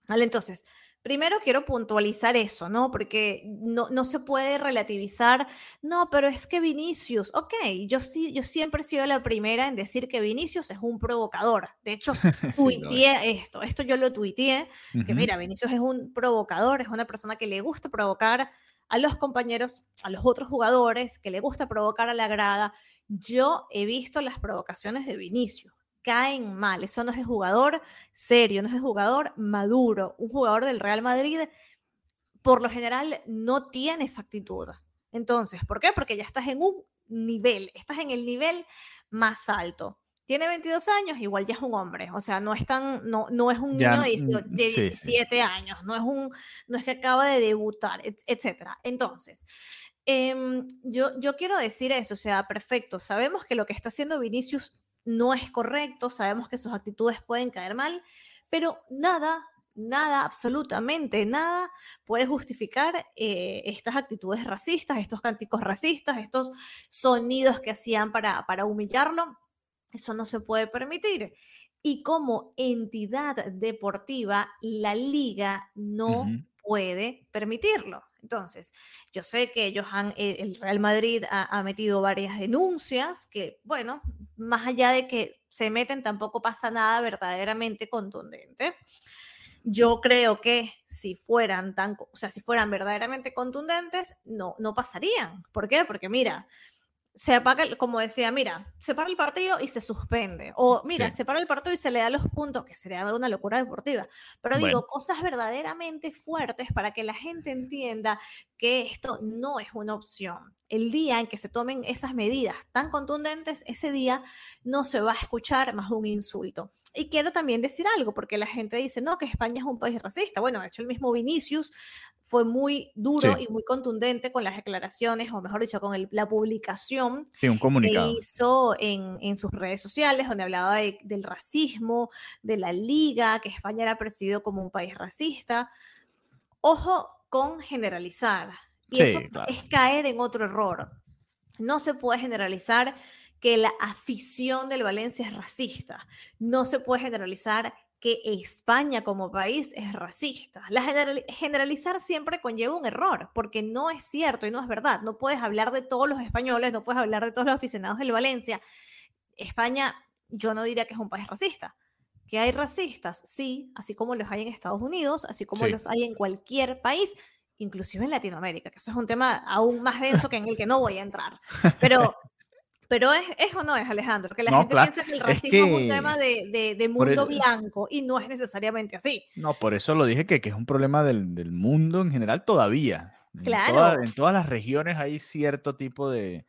[0.09, 0.25] ¿Vale?
[0.25, 0.65] Entonces,
[1.03, 2.91] primero quiero puntualizar eso, ¿no?
[2.91, 5.47] Porque no, no se puede relativizar,
[5.83, 7.53] no, pero es que Vinicius, ok,
[7.87, 11.71] yo sí, yo siempre he sido la primera en decir que Vinicius es un provocador.
[11.83, 12.13] De hecho,
[12.57, 14.69] Sí, tuiteé esto, esto yo lo tuiteé,
[15.07, 18.51] que mira, Vinicius es un provocador, es una persona que le gusta provocar
[18.89, 22.75] a los compañeros, a los otros jugadores, que le gusta provocar a la grada.
[23.09, 28.63] Yo he visto las provocaciones de Vinicius, caen mal, eso no es de jugador serio,
[28.63, 30.15] no es jugador maduro.
[30.19, 31.41] Un jugador del Real Madrid,
[32.43, 34.69] por lo general, no tiene esa actitud.
[35.13, 35.91] Entonces, ¿por qué?
[35.95, 38.67] Porque ya estás en un nivel, estás en el nivel
[39.11, 39.99] más alto.
[40.25, 43.51] Tiene 22 años, igual ya es un hombre, o sea, no es tan, no, no
[43.51, 45.09] es un Ya, niño de, 18 mm, de sí, sí.
[45.09, 46.31] 17 años, no es un,
[46.69, 48.79] no es que acaba de debutar, et- etcétera.
[48.85, 49.45] Entonces,
[50.07, 54.21] em, yo, yo quiero decir eso, o sea, perfecto, sabemos que lo que está haciendo
[54.21, 54.73] Vinicius
[55.05, 58.03] no es correcto, sabemos que sus actitudes pueden caer mal,
[58.51, 61.71] pero nada, nada, absolutamente nada
[62.05, 66.51] puede justificar eh, estas actitudes racistas, estos cánticos racistas, estos
[66.89, 69.39] sonidos que hacían para, para humillarlo.
[69.93, 71.35] Eso no se puede permitir.
[71.83, 76.27] Y como entidad deportiva, la liga no
[76.63, 78.05] puede permitirlo.
[78.23, 78.73] Entonces,
[79.13, 83.61] yo sé que ellos han, eh, el Real Madrid ha, ha metido varias denuncias que,
[83.65, 84.01] bueno,
[84.37, 88.75] más allá de que se meten, tampoco pasa nada verdaderamente contundente.
[89.65, 95.45] Yo creo que si fueran tan, o sea, si fueran verdaderamente contundentes, no, no pasarían.
[95.53, 95.85] ¿Por qué?
[95.85, 96.49] Porque mira,
[97.15, 100.53] se apaga, el- como decía, mira, se para el partido y se suspende.
[100.57, 101.19] O mira, Sí.
[101.19, 104.09] se para el partido y se le da los puntos, que sería una locura deportiva.
[104.41, 104.67] Pero Bueno.
[104.67, 108.19] digo, cosas verdaderamente fuertes para que la gente entienda
[108.59, 110.57] que esto no es una opción.
[110.73, 114.23] El día en que se tomen esas medidas tan contundentes, ese día
[114.65, 116.73] no se va a escuchar más un insulto.
[116.95, 120.01] Y quiero también decir algo, porque la gente dice, no, que España es un país
[120.03, 120.41] racista.
[120.41, 121.73] Bueno, de hecho, el mismo Vinicius
[122.25, 123.45] fue muy duro Sí.
[123.47, 127.57] y muy contundente con las declaraciones, o mejor dicho, con el- la publicación Sí, un
[127.57, 128.11] que comunicado.
[128.11, 132.09] hizo en, en sus redes sociales, donde hablaba de- del racismo,
[132.43, 135.71] de la liga, que España era percibido como un país racista.
[136.63, 138.51] Ojo con generalizar.
[138.93, 139.53] Y Sí, eso claro.
[139.53, 140.91] es caer en otro error.
[141.59, 142.95] No se puede generalizar
[143.41, 146.07] que la afición del Valencia es racista.
[146.39, 150.63] No se puede generalizar que España como país es racista.
[150.71, 155.03] La general- generalizar siempre conlleva un error, porque no es cierto y no es verdad.
[155.03, 158.11] No puedes hablar de todos los españoles, no puedes hablar de todos los aficionados del
[158.13, 158.61] Valencia.
[159.37, 159.95] España,
[160.29, 161.77] yo no diría que es un país racista.
[162.27, 165.71] Que hay racistas, sí, así como los hay en Estados Unidos, así como Sí.
[165.71, 167.13] los hay en cualquier país,
[167.59, 170.67] inclusive en Latinoamérica, que eso es un tema aún más denso que en el que
[170.67, 171.41] no voy a entrar.
[171.81, 172.15] Pero,
[172.89, 175.21] pero es, es o no es, Alejandro, que la No, gente claro, piensa que el
[175.21, 178.29] es racismo es, un que tema de, de- de mundo eso- blanco y no es
[178.29, 179.25] necesariamente así.
[179.37, 182.45] No, por eso lo dije que, que es un problema del, del mundo en general
[182.45, 183.15] todavía.
[183.35, 183.73] En Claro.
[183.75, 186.45] toda- en todas las regiones hay cierto tipo de,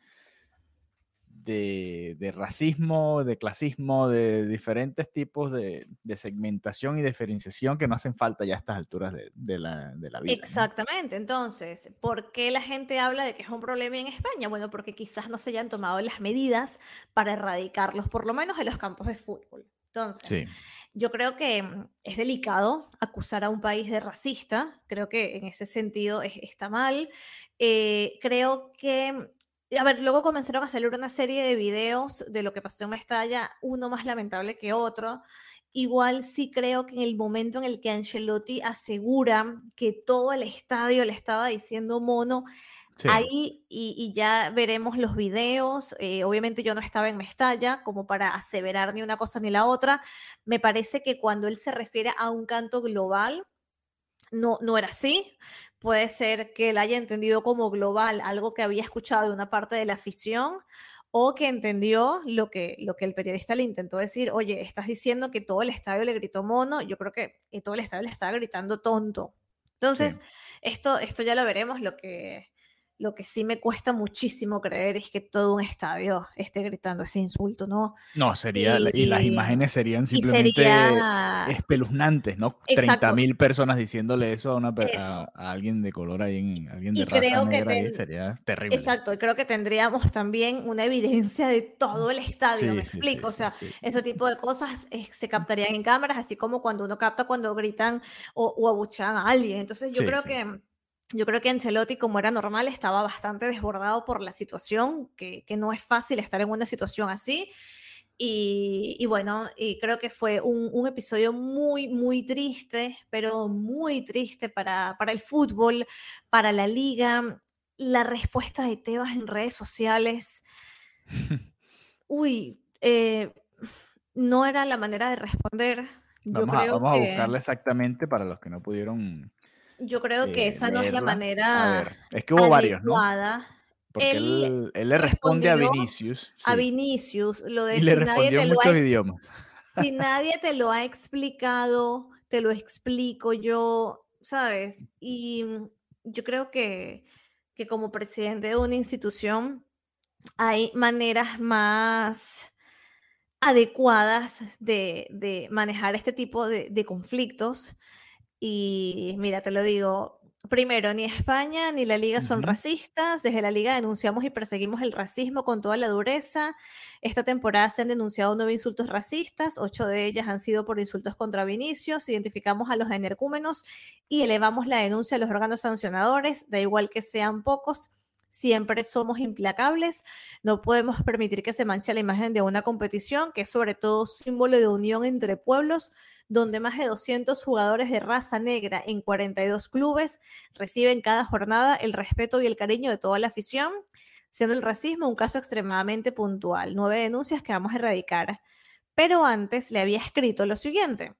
[1.43, 7.95] de, de racismo, de clasismo, de diferentes tipos de, de segmentación y diferenciación que no
[7.95, 10.19] hacen falta ya a estas alturas de, de la, vida.
[10.19, 10.31] ¿no?
[10.31, 11.15] Exactamente.
[11.15, 14.47] Entonces, ¿por qué la gente habla de que es un problema en España?
[14.47, 16.79] Bueno, porque quizás no se hayan tomado las medidas
[17.13, 19.65] para erradicarlos, por lo menos en los campos de fútbol.
[19.87, 20.45] Entonces, Sí,
[20.93, 25.45] yo creo que mm, es delicado acusar a un país de racista, creo que en
[25.45, 27.09] ese sentido está mal.
[27.59, 29.27] Eh, creo que, mm,
[29.77, 32.91] a ver, luego comenzaron a salir una serie de videos de lo que pasó en
[32.91, 35.21] Mestalla, uno más lamentable que otro.
[35.71, 40.43] Igual sí creo que en el momento en el que Ancelotti asegura que todo el
[40.43, 42.45] estadio le estaba diciendo mono,
[43.09, 45.95] Ahí y, ya veremos los videos.
[45.99, 49.65] Eh, obviamente yo no estaba en Mestalla como para aseverar ni una cosa ni la
[49.65, 50.01] otra.
[50.45, 53.45] Me parece que cuando él se refiere a un canto global,
[54.33, 55.37] no, no era así.
[55.79, 59.75] Puede ser que él haya entendido como global algo que había escuchado de una parte
[59.75, 60.59] de la afición
[61.11, 65.29] o que entendió lo que, lo que el periodista le intentó decir, oye, estás diciendo
[65.29, 68.31] que todo el estadio le gritó mono, yo creo que todo el estadio le estaba
[68.31, 69.35] gritando tonto.
[69.75, 70.21] Entonces,
[70.61, 72.52] esto, esto ya lo veremos, lo que,
[72.99, 77.19] lo que sí me cuesta muchísimo creer es que todo un estadio esté gritando ese
[77.19, 77.95] insulto, ¿no?
[78.15, 80.65] No, sería, y, las imágenes serían simplemente
[81.49, 82.59] espeluznantes, ¿no?
[82.67, 84.73] 30 mil personas diciéndole eso a, una,
[85.35, 88.75] a, alguien de color ahí, en, alguien de raza negra ahí, sería terrible.
[88.75, 93.31] Exacto, y creo que tendríamos también una evidencia de todo el estadio, me explico, o
[93.31, 97.25] sea, ese tipo de cosas eh, se captarían en cámaras, así como cuando uno capta
[97.25, 98.01] cuando gritan
[98.33, 100.59] o, o abuchean a alguien, entonces yo creo que
[101.13, 105.71] yo creo que Ancelotti, como era normal, estaba bastante desbordado por la situación, que, no
[105.71, 107.51] es fácil estar en una situación así.
[108.17, 114.95] Y, bueno, y creo que fue un, episodio muy, muy triste, pero muy triste para,
[114.97, 115.85] para el fútbol,
[116.29, 117.41] para la liga.
[117.77, 120.43] La respuesta de Tebas en redes sociales,
[122.07, 123.33] uy, eh,
[124.13, 125.87] no era la manera de responder.
[126.23, 129.29] vamos, a, vamos a buscarla exactamente para los que no pudieron
[129.85, 131.95] yo creo que esa no es la manera.
[132.11, 132.95] es que hubo varios, ¿no?
[133.93, 136.33] Porque él, le responde a Vinicius.
[136.45, 139.29] A Vinicius, lo de y le respondió en muchos idiomas.
[139.75, 144.87] Si nadie te lo ha explicado, te lo explico yo, ¿sabes?
[144.99, 145.45] Y
[146.03, 147.05] yo creo que,
[147.53, 149.63] que como presidente de una institución
[150.37, 152.51] hay maneras más
[153.41, 157.77] adecuadas de, de manejar este tipo de, de conflictos
[158.45, 163.23] y mira, te lo digo, primero, ni España ni la liga son racistas.
[163.23, 166.55] Desde la liga denunciamos y perseguimos el racismo con toda la dureza.
[167.01, 171.15] Esta temporada se han denunciado nueve insultos racistas, ocho de ellas han sido por insultos
[171.15, 172.09] contra Vinicius.
[172.09, 173.63] Identificamos a los energúmenos
[174.09, 177.91] y elevamos la denuncia a los órganos sancionadores, da igual que sean pocos.
[178.33, 180.03] Siempre somos implacables,
[180.41, 184.07] no podemos permitir que se manche la imagen de una competición que es sobre todo
[184.07, 185.93] símbolo de unión entre pueblos
[186.29, 190.19] donde más de 200 jugadores de raza negra en 42 clubes
[190.55, 193.71] reciben cada jornada el respeto y el cariño de toda la afición,
[194.31, 196.75] siendo el racismo un caso extremadamente puntual.
[196.75, 198.41] Nueve denuncias que vamos a erradicar.
[198.95, 201.13] Pero antes le había escrito lo siguiente,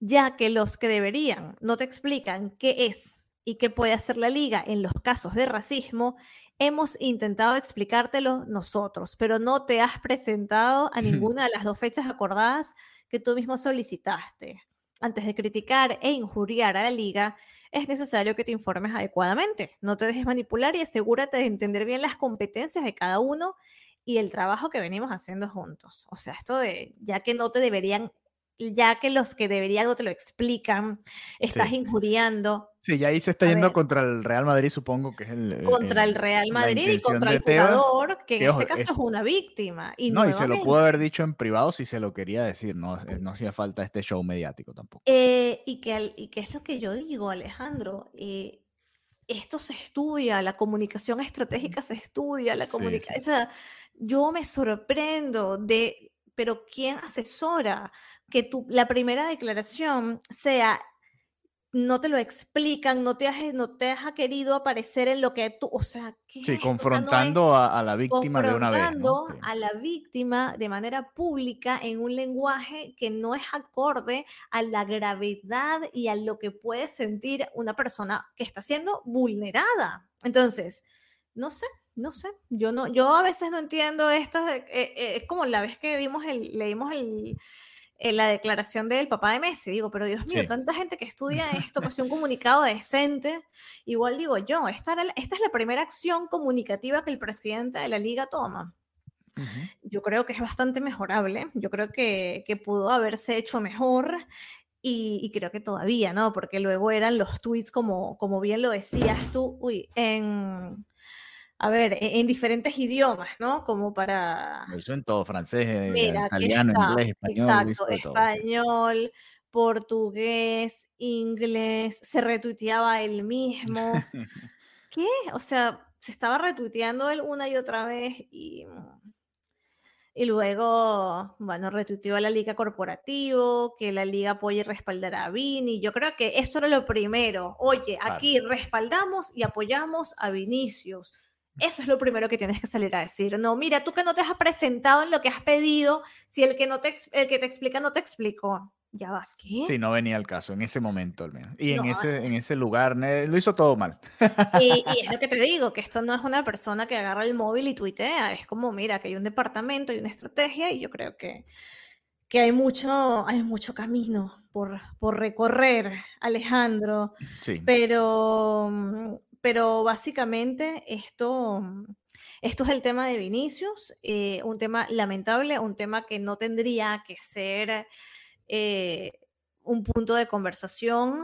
[0.00, 4.28] ya que los que deberían no te explican qué es y qué puede hacer la
[4.28, 6.16] liga en los casos de racismo,
[6.58, 12.06] hemos intentado explicártelo nosotros, pero no te has presentado a ninguna de las dos fechas
[12.06, 12.74] acordadas
[13.08, 14.62] que tú mismo solicitaste.
[15.00, 17.36] Antes de criticar e injuriar a la liga,
[17.72, 19.72] es necesario que te informes adecuadamente.
[19.80, 23.56] No te dejes manipular y asegúrate de entender bien las competencias de cada uno
[24.04, 26.06] y el trabajo que venimos haciendo juntos.
[26.10, 28.12] O sea, esto de, ya que no te deberían
[28.58, 31.02] ya que los que deberían no te lo explican,
[31.38, 32.70] estás injuriando.
[32.80, 35.62] Sí, ya ahí se está yendo contra el Real Madrid, supongo que es el...
[35.62, 39.94] Contra el, Real Madrid y contra el jugador, que en este caso es, una víctima.
[39.96, 42.74] Y no, y se lo pudo haber dicho en privado si se lo quería decir,
[42.74, 45.04] no, eh, no hacía falta este show mediático tampoco.
[45.06, 48.62] Eh, y, que, y que es lo que yo digo, Alejandro, eh,
[49.28, 53.16] esto se estudia, la comunicación estratégica se estudia, la comunicación...
[53.16, 53.50] O sea,
[53.94, 57.92] yo me sorprendo de, pero ¿quién asesora?
[58.32, 60.80] Que tu, la primera declaración sea
[61.72, 65.48] no te lo explican, no te has, no te has querido aparecer en lo que
[65.48, 68.78] tú, o sea, Sí, confrontando a, la víctima de una vez.
[68.78, 74.62] Confrontando a la víctima de manera pública en un lenguaje que no es acorde a
[74.62, 80.08] la gravedad y a lo que puede sentir una persona que está siendo vulnerada.
[80.24, 80.84] Entonces,
[81.34, 81.66] no sé,
[81.96, 85.62] no sé, yo no, yo a veces no entiendo esto, eh, eh, es como la
[85.62, 87.38] vez que vimos el, leímos el
[88.10, 89.70] la declaración del papá de Messi.
[89.70, 93.40] Digo, pero Dios mío, tanta gente que estudia esto, pues un comunicado decente.
[93.84, 97.98] Igual digo yo, esta, esta es la primera acción comunicativa que el presidente de la
[97.98, 98.74] liga toma.
[99.82, 101.48] Yo creo que es bastante mejorable.
[101.54, 104.26] Yo creo que, que pudo haberse hecho mejor.
[104.84, 106.32] Y, creo que todavía, ¿no?
[106.32, 110.84] Porque luego eran los tweets como, como bien lo decías tú, uy, en,
[111.62, 113.64] a ver, e, en, diferentes idiomas, ¿no?
[113.64, 114.66] Como para...
[114.76, 117.68] Eso en todo, francés, eh, italiano, inglés, español.
[117.68, 119.12] Exacto, español,
[119.50, 123.92] portugués, inglés, se retuiteaba él mismo.
[124.90, 125.06] ¿Qué?
[125.32, 128.66] O sea, se estaba retuiteando él una y otra vez y
[130.14, 135.30] y luego, bueno, retuiteó a la liga corporativo, que la liga apoye y respaldara a
[135.30, 135.80] Vini.
[135.80, 137.56] Yo creo que eso era lo primero.
[137.58, 141.14] Oye, aquí respaldamos y apoyamos a Vinicius.
[141.58, 143.38] Eso es lo primero que tienes que salir a decir.
[143.38, 146.56] No, mira, tú que no te has presentado en lo que has pedido, si el
[146.56, 149.64] que, no te, el que te explica no te explicó ya va, ¿qué?
[149.66, 151.54] Sí, no venía al caso, en ese momento al menos.
[151.58, 153.98] Y en, ese, en ese lugar lo hizo todo mal.
[154.60, 157.32] Y, es lo que te digo, que esto no es una persona que agarra el
[157.32, 160.90] móvil y tuitea, es como, mira, que hay un departamento, hay una estrategia y yo
[160.90, 161.46] creo que,
[162.28, 167.14] que hay, mucho, hay mucho camino por, por recorrer, Alejandro.
[167.40, 167.62] Sí.
[167.64, 171.62] Pero, pero básicamente esto...
[172.40, 177.04] Esto es el tema de Vinicius, eh, un tema lamentable, un tema que no tendría
[177.06, 177.86] que ser
[178.48, 179.12] eh,
[179.62, 181.22] un punto de conversación,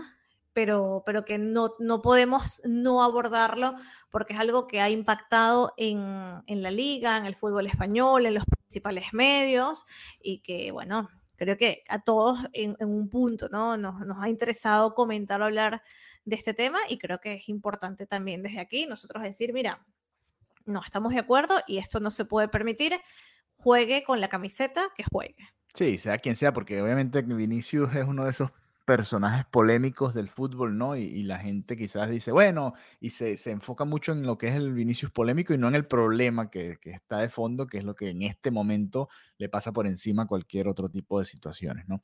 [0.52, 3.74] pero, pero que no, no podemos no abordarlo
[4.10, 8.34] porque es algo que ha impactado en, en la liga, en el fútbol español, en
[8.34, 9.86] los principales medios
[10.20, 13.76] y que, bueno, creo que a todos en, un punto ¿no?
[13.76, 15.82] Nos, nos, ha interesado comentar o hablar
[16.28, 19.84] de este tema y creo que es importante también desde aquí nosotros decir, mira,
[20.66, 22.92] no estamos de acuerdo y esto no se puede permitir,
[23.56, 25.48] juegue con la camiseta que juegue.
[25.72, 28.50] Sí, sea quien sea, porque obviamente Vinicius es uno de esos
[28.84, 30.96] personajes polémicos del fútbol, ¿no?
[30.96, 34.72] Y, la gente quizás dice, bueno, y se, enfoca mucho en lo que es el
[34.72, 38.10] Vinicius polémico y no en el problema que, está de fondo, que es lo que
[38.10, 42.00] en este momento le pasa por encima a cualquier otro tipo de situaciones, ¿no?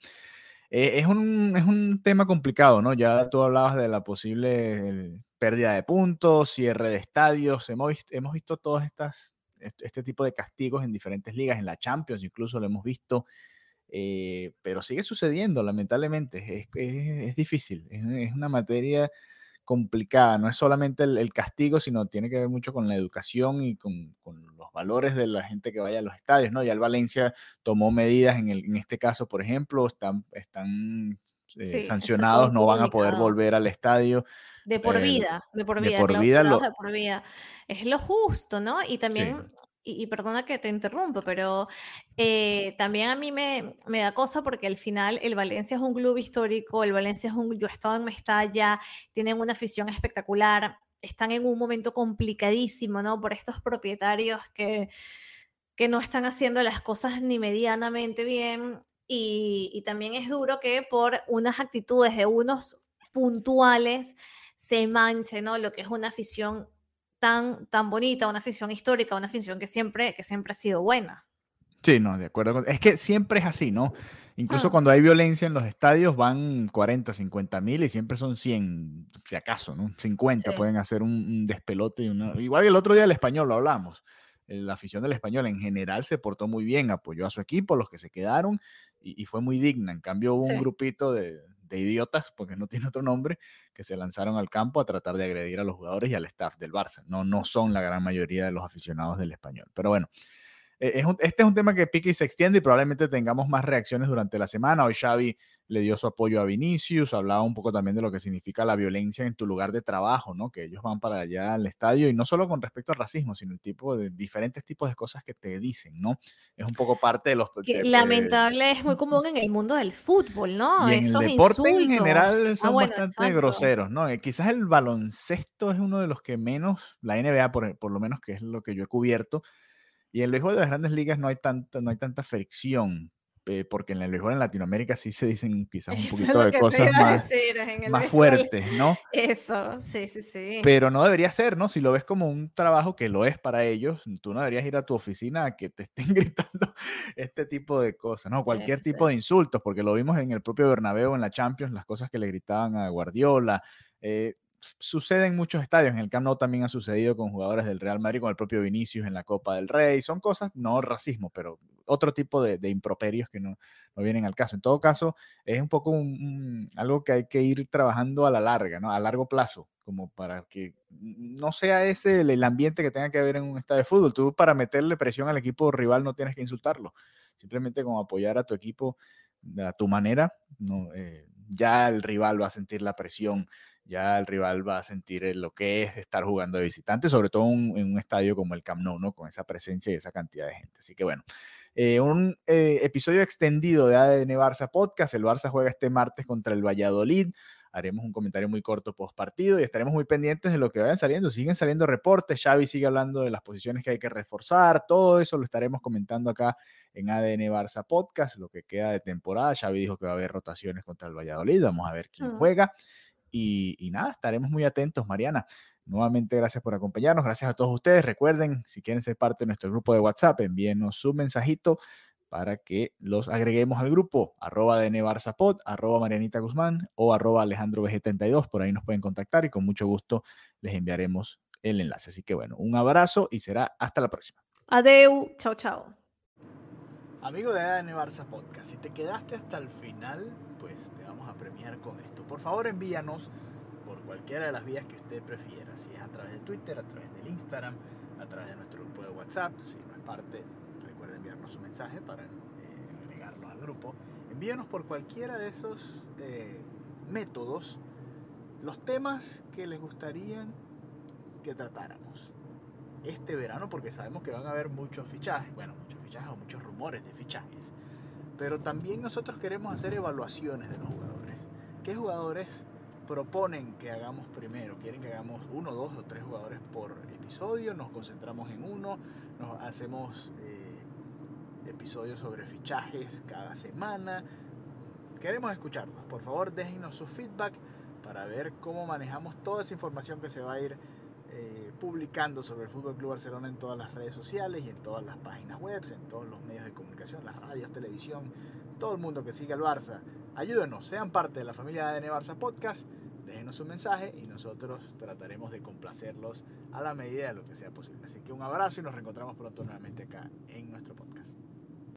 [0.76, 2.94] Eh, es, un, es un tema complicado, ¿no?
[2.94, 8.56] Ya tú hablabas de la posible pérdida de puntos, cierre de estadios, hemos hemos visto
[8.56, 12.82] todas estas, este tipo de castigos en diferentes ligas, en la Champions incluso lo hemos
[12.82, 13.24] visto,
[13.88, 16.58] eh, pero sigue sucediendo, lamentablemente.
[16.58, 19.08] Es, es, difícil, es, una materia
[19.64, 20.38] complicada.
[20.38, 24.14] No es solamente el, castigo, sino tiene que ver mucho con la educación y con,
[24.22, 26.52] con, los valores de la gente que vaya a los estadios.
[26.52, 26.62] ¿no?
[26.62, 31.18] Ya el Valencia tomó medidas, en, el, en este caso, por ejemplo, están, están
[31.56, 34.24] eh, sancionados, no van a poder volver al estadio.
[34.64, 35.96] De por eh, vida, de por vida.
[35.96, 37.22] De por vida, de por vida.
[37.68, 38.78] Es lo justo, ¿no?
[38.86, 39.50] Y también
[39.84, 41.68] y, perdona que te interrumpo, pero
[42.16, 45.94] eh, también a mí me, me, da cosa porque al final el Valencia es un
[45.94, 48.80] club histórico, el Valencia es un, yo he estado en Mestalla,
[49.12, 53.20] tienen una afición espectacular, están en un momento complicadísimo, ¿no?
[53.20, 54.88] Por estos propietarios que,
[55.76, 60.82] que no están haciendo las cosas ni medianamente bien y, y también es duro que
[60.88, 62.80] por unas actitudes de unos
[63.12, 64.16] puntuales
[64.56, 65.58] se manche, ¿no?
[65.58, 66.68] Lo que es una afición
[67.24, 71.24] tan, tan bonita, una afición histórica, una afición que siempre, que siempre ha sido buena.
[71.82, 72.66] Sí, no, de acuerdo.
[72.66, 73.94] Es que siempre es así, ¿no?
[74.36, 74.70] Incluso ah.
[74.70, 79.36] cuando hay violencia en los estadios van 40, 50 mil y siempre son 100, si
[79.36, 79.90] acaso, ¿no?
[79.96, 82.02] 50 pueden hacer un, despelote.
[82.02, 82.38] Y una...
[82.38, 84.04] Igual el otro día el español lo hablamos.
[84.46, 87.88] La afición del español en general se portó muy bien, apoyó a su equipo, los
[87.88, 88.60] que se quedaron,
[89.00, 89.92] y, fue muy digna.
[89.92, 93.38] En cambio, hubo un grupito de, de idiotas, porque no tiene otro nombre,
[93.72, 96.56] que se lanzaron al campo a tratar de agredir a los jugadores y al staff
[96.56, 97.02] del Barça.
[97.06, 99.70] No, no son la gran mayoría de los aficionados del español.
[99.74, 100.08] Pero bueno,
[100.86, 104.06] eh, este es un tema que pique y se extiende y probablemente tengamos más reacciones
[104.08, 104.84] durante la semana.
[104.84, 105.34] Hoy Xavi
[105.68, 108.76] le dio su apoyo a Vinicius, hablaba un poco también de lo que significa la
[108.76, 110.50] violencia en tu lugar de trabajo, ¿no?
[110.50, 113.54] Que ellos van para allá al estadio y no solo con respecto al racismo, sino
[113.54, 116.18] el tipo de diferentes tipos de cosas que te dicen, ¿no?
[116.54, 117.48] Es un poco parte de los...
[117.84, 120.90] lamentable es muy común en el mundo del fútbol, ¿no?
[120.90, 124.06] Y en el deporte en general ah, son bastante groseros, ¿no?
[124.08, 128.00] Eh, quizás el baloncesto es uno de los que menos, la NBA por, por lo
[128.00, 129.42] menos que es lo que yo he cubierto,
[130.14, 133.10] y en el béisbol de las grandes ligas no hay tanta, no hay tanta fricción,
[133.46, 136.92] eh, porque en el béisbol en Latinoamérica sí se dicen quizás un poquito de cosas
[136.92, 137.28] más,
[137.90, 138.96] más fuertes, ¿no?
[139.12, 140.60] Eso, sí, sí, sí.
[140.62, 141.66] Pero no debería ser, ¿no?
[141.66, 144.76] Si lo ves como un trabajo que lo es para ellos, tú no deberías ir
[144.76, 146.72] a tu oficina a que te estén gritando
[147.16, 148.44] este tipo de cosas, ¿no?
[148.44, 151.86] Cualquier tipo de insultos, porque lo vimos en el propio Bernabéu en la Champions, las
[151.86, 153.64] cosas que le gritaban a Guardiola.
[154.00, 154.36] Eh,
[154.78, 155.92] sucede en muchos estadios.
[155.92, 158.60] En el Camp Nou también ha sucedido con jugadores del Real Madrid, con el propio
[158.62, 160.00] Vinicius en la Copa del Rey.
[160.02, 163.58] Son cosas, no racismo, pero otro tipo de, improperios que no,
[163.94, 164.56] no, vienen al caso.
[164.56, 165.94] En todo caso, es un poco
[166.76, 168.90] algo que hay que ir trabajando a la larga, ¿no?
[168.90, 173.36] a largo plazo, como para que no sea ese el, ambiente que tenga que haber
[173.36, 174.14] en un estadio de fútbol.
[174.14, 176.94] Tú para meterle presión al equipo rival no tienes que insultarlo.
[177.36, 178.96] Simplemente como apoyar a tu equipo
[179.58, 183.46] a tu manera, no, eh, ya el rival va a sentir la presión
[183.84, 187.44] ya el rival va a sentir lo que es estar jugando de visitante, sobre todo
[187.44, 189.12] en un estadio como el Camp Nou, ¿no?
[189.12, 190.78] Con esa presencia y esa cantidad de gente.
[190.78, 191.22] Así que bueno,
[191.74, 195.14] eh, un eh, episodio extendido de ADN Barça Podcast.
[195.14, 197.28] El Barça juega este martes contra el Valladolid
[197.74, 200.96] haremos un comentario muy corto post partido y estaremos muy pendientes de lo que vayan
[200.96, 201.28] saliendo.
[201.28, 205.36] Siguen saliendo reportes, Xavi sigue hablando de las posiciones que hay que reforzar, todo eso
[205.36, 206.56] lo estaremos comentando acá
[206.92, 209.56] en ADN Barça Podcast, lo que queda de temporada.
[209.56, 212.36] Xavi dijo que va a haber rotaciones contra el Valladolid, vamos a ver quién ah.
[212.38, 212.72] juega.
[213.36, 215.44] Y, nada, estaremos muy atentos, Mariana.
[215.86, 217.24] Nuevamente, gracias por acompañarnos.
[217.24, 218.04] Gracias a todos ustedes.
[218.04, 221.78] Recuerden, si quieren ser parte de nuestro grupo de WhatsApp, envíenos su mensajito
[222.28, 227.86] para que los agreguemos al grupo, arroba de Barzapod, arroba Marianita Guzmán o arroba Alejandro
[227.86, 230.24] 72 por ahí nos pueden contactar y con mucho gusto
[230.60, 232.10] les enviaremos el enlace.
[232.10, 234.42] Así que bueno, un abrazo y será hasta la próxima.
[234.68, 236.03] Adeu, chao, chao.
[237.24, 241.32] Amigo de ADN Barça Podcast, si te quedaste hasta el final, pues te vamos a
[241.32, 242.22] premiar con esto.
[242.22, 243.30] Por favor, envíanos
[243.86, 246.82] por cualquiera de las vías que usted prefiera, si es a través de Twitter, a
[246.82, 247.76] través del Instagram,
[248.20, 250.44] a través de nuestro grupo de WhatsApp, si no es parte
[251.16, 252.28] enviarnos un mensaje para eh,
[253.06, 253.94] agregarnos al grupo.
[254.30, 256.60] Envíenos por cualquiera de esos eh,
[257.10, 257.78] métodos
[258.62, 260.46] los temas que les gustaría
[261.42, 262.30] que tratáramos
[263.02, 265.74] este verano, porque sabemos que van a haber muchos fichajes, bueno,
[266.14, 267.72] fichajes o muchos rumores de fichajes,
[268.38, 271.36] pero también nosotros queremos hacer evaluaciones de los jugadores.
[271.82, 272.64] ¿Qué jugadores
[273.06, 274.76] proponen que hagamos primero?
[274.78, 277.74] ¿Quieren que hagamos uno, dos o tres jugadores por episodio?
[277.74, 278.98] ¿Nos concentramos en uno?
[279.38, 280.32] ¿Nos hacemos...
[280.40, 280.70] Eh,
[281.66, 284.22] episodios sobre fichajes cada semana.
[285.20, 286.04] Queremos escucharlos.
[286.04, 287.54] Por favor, déjenos su feedback
[288.02, 290.76] para ver cómo manejamos toda esa información que se va a ir
[291.30, 295.04] eh, publicando sobre el Fútbol Club Barcelona en todas las redes sociales y en todas
[295.04, 298.24] las páginas web, en todos los medios de comunicación, las radios, televisión,
[298.78, 300.00] todo el mundo que siga al Barça.
[300.34, 302.86] Ayúdenos, sean parte de la familia de ADN Barça Podcast,
[303.26, 307.70] déjenos un mensaje y nosotros trataremos de complacerlos a la medida de lo que sea
[307.70, 308.04] posible.
[308.04, 311.13] Así que un abrazo y nos reencontramos pronto nuevamente acá en nuestro podcast.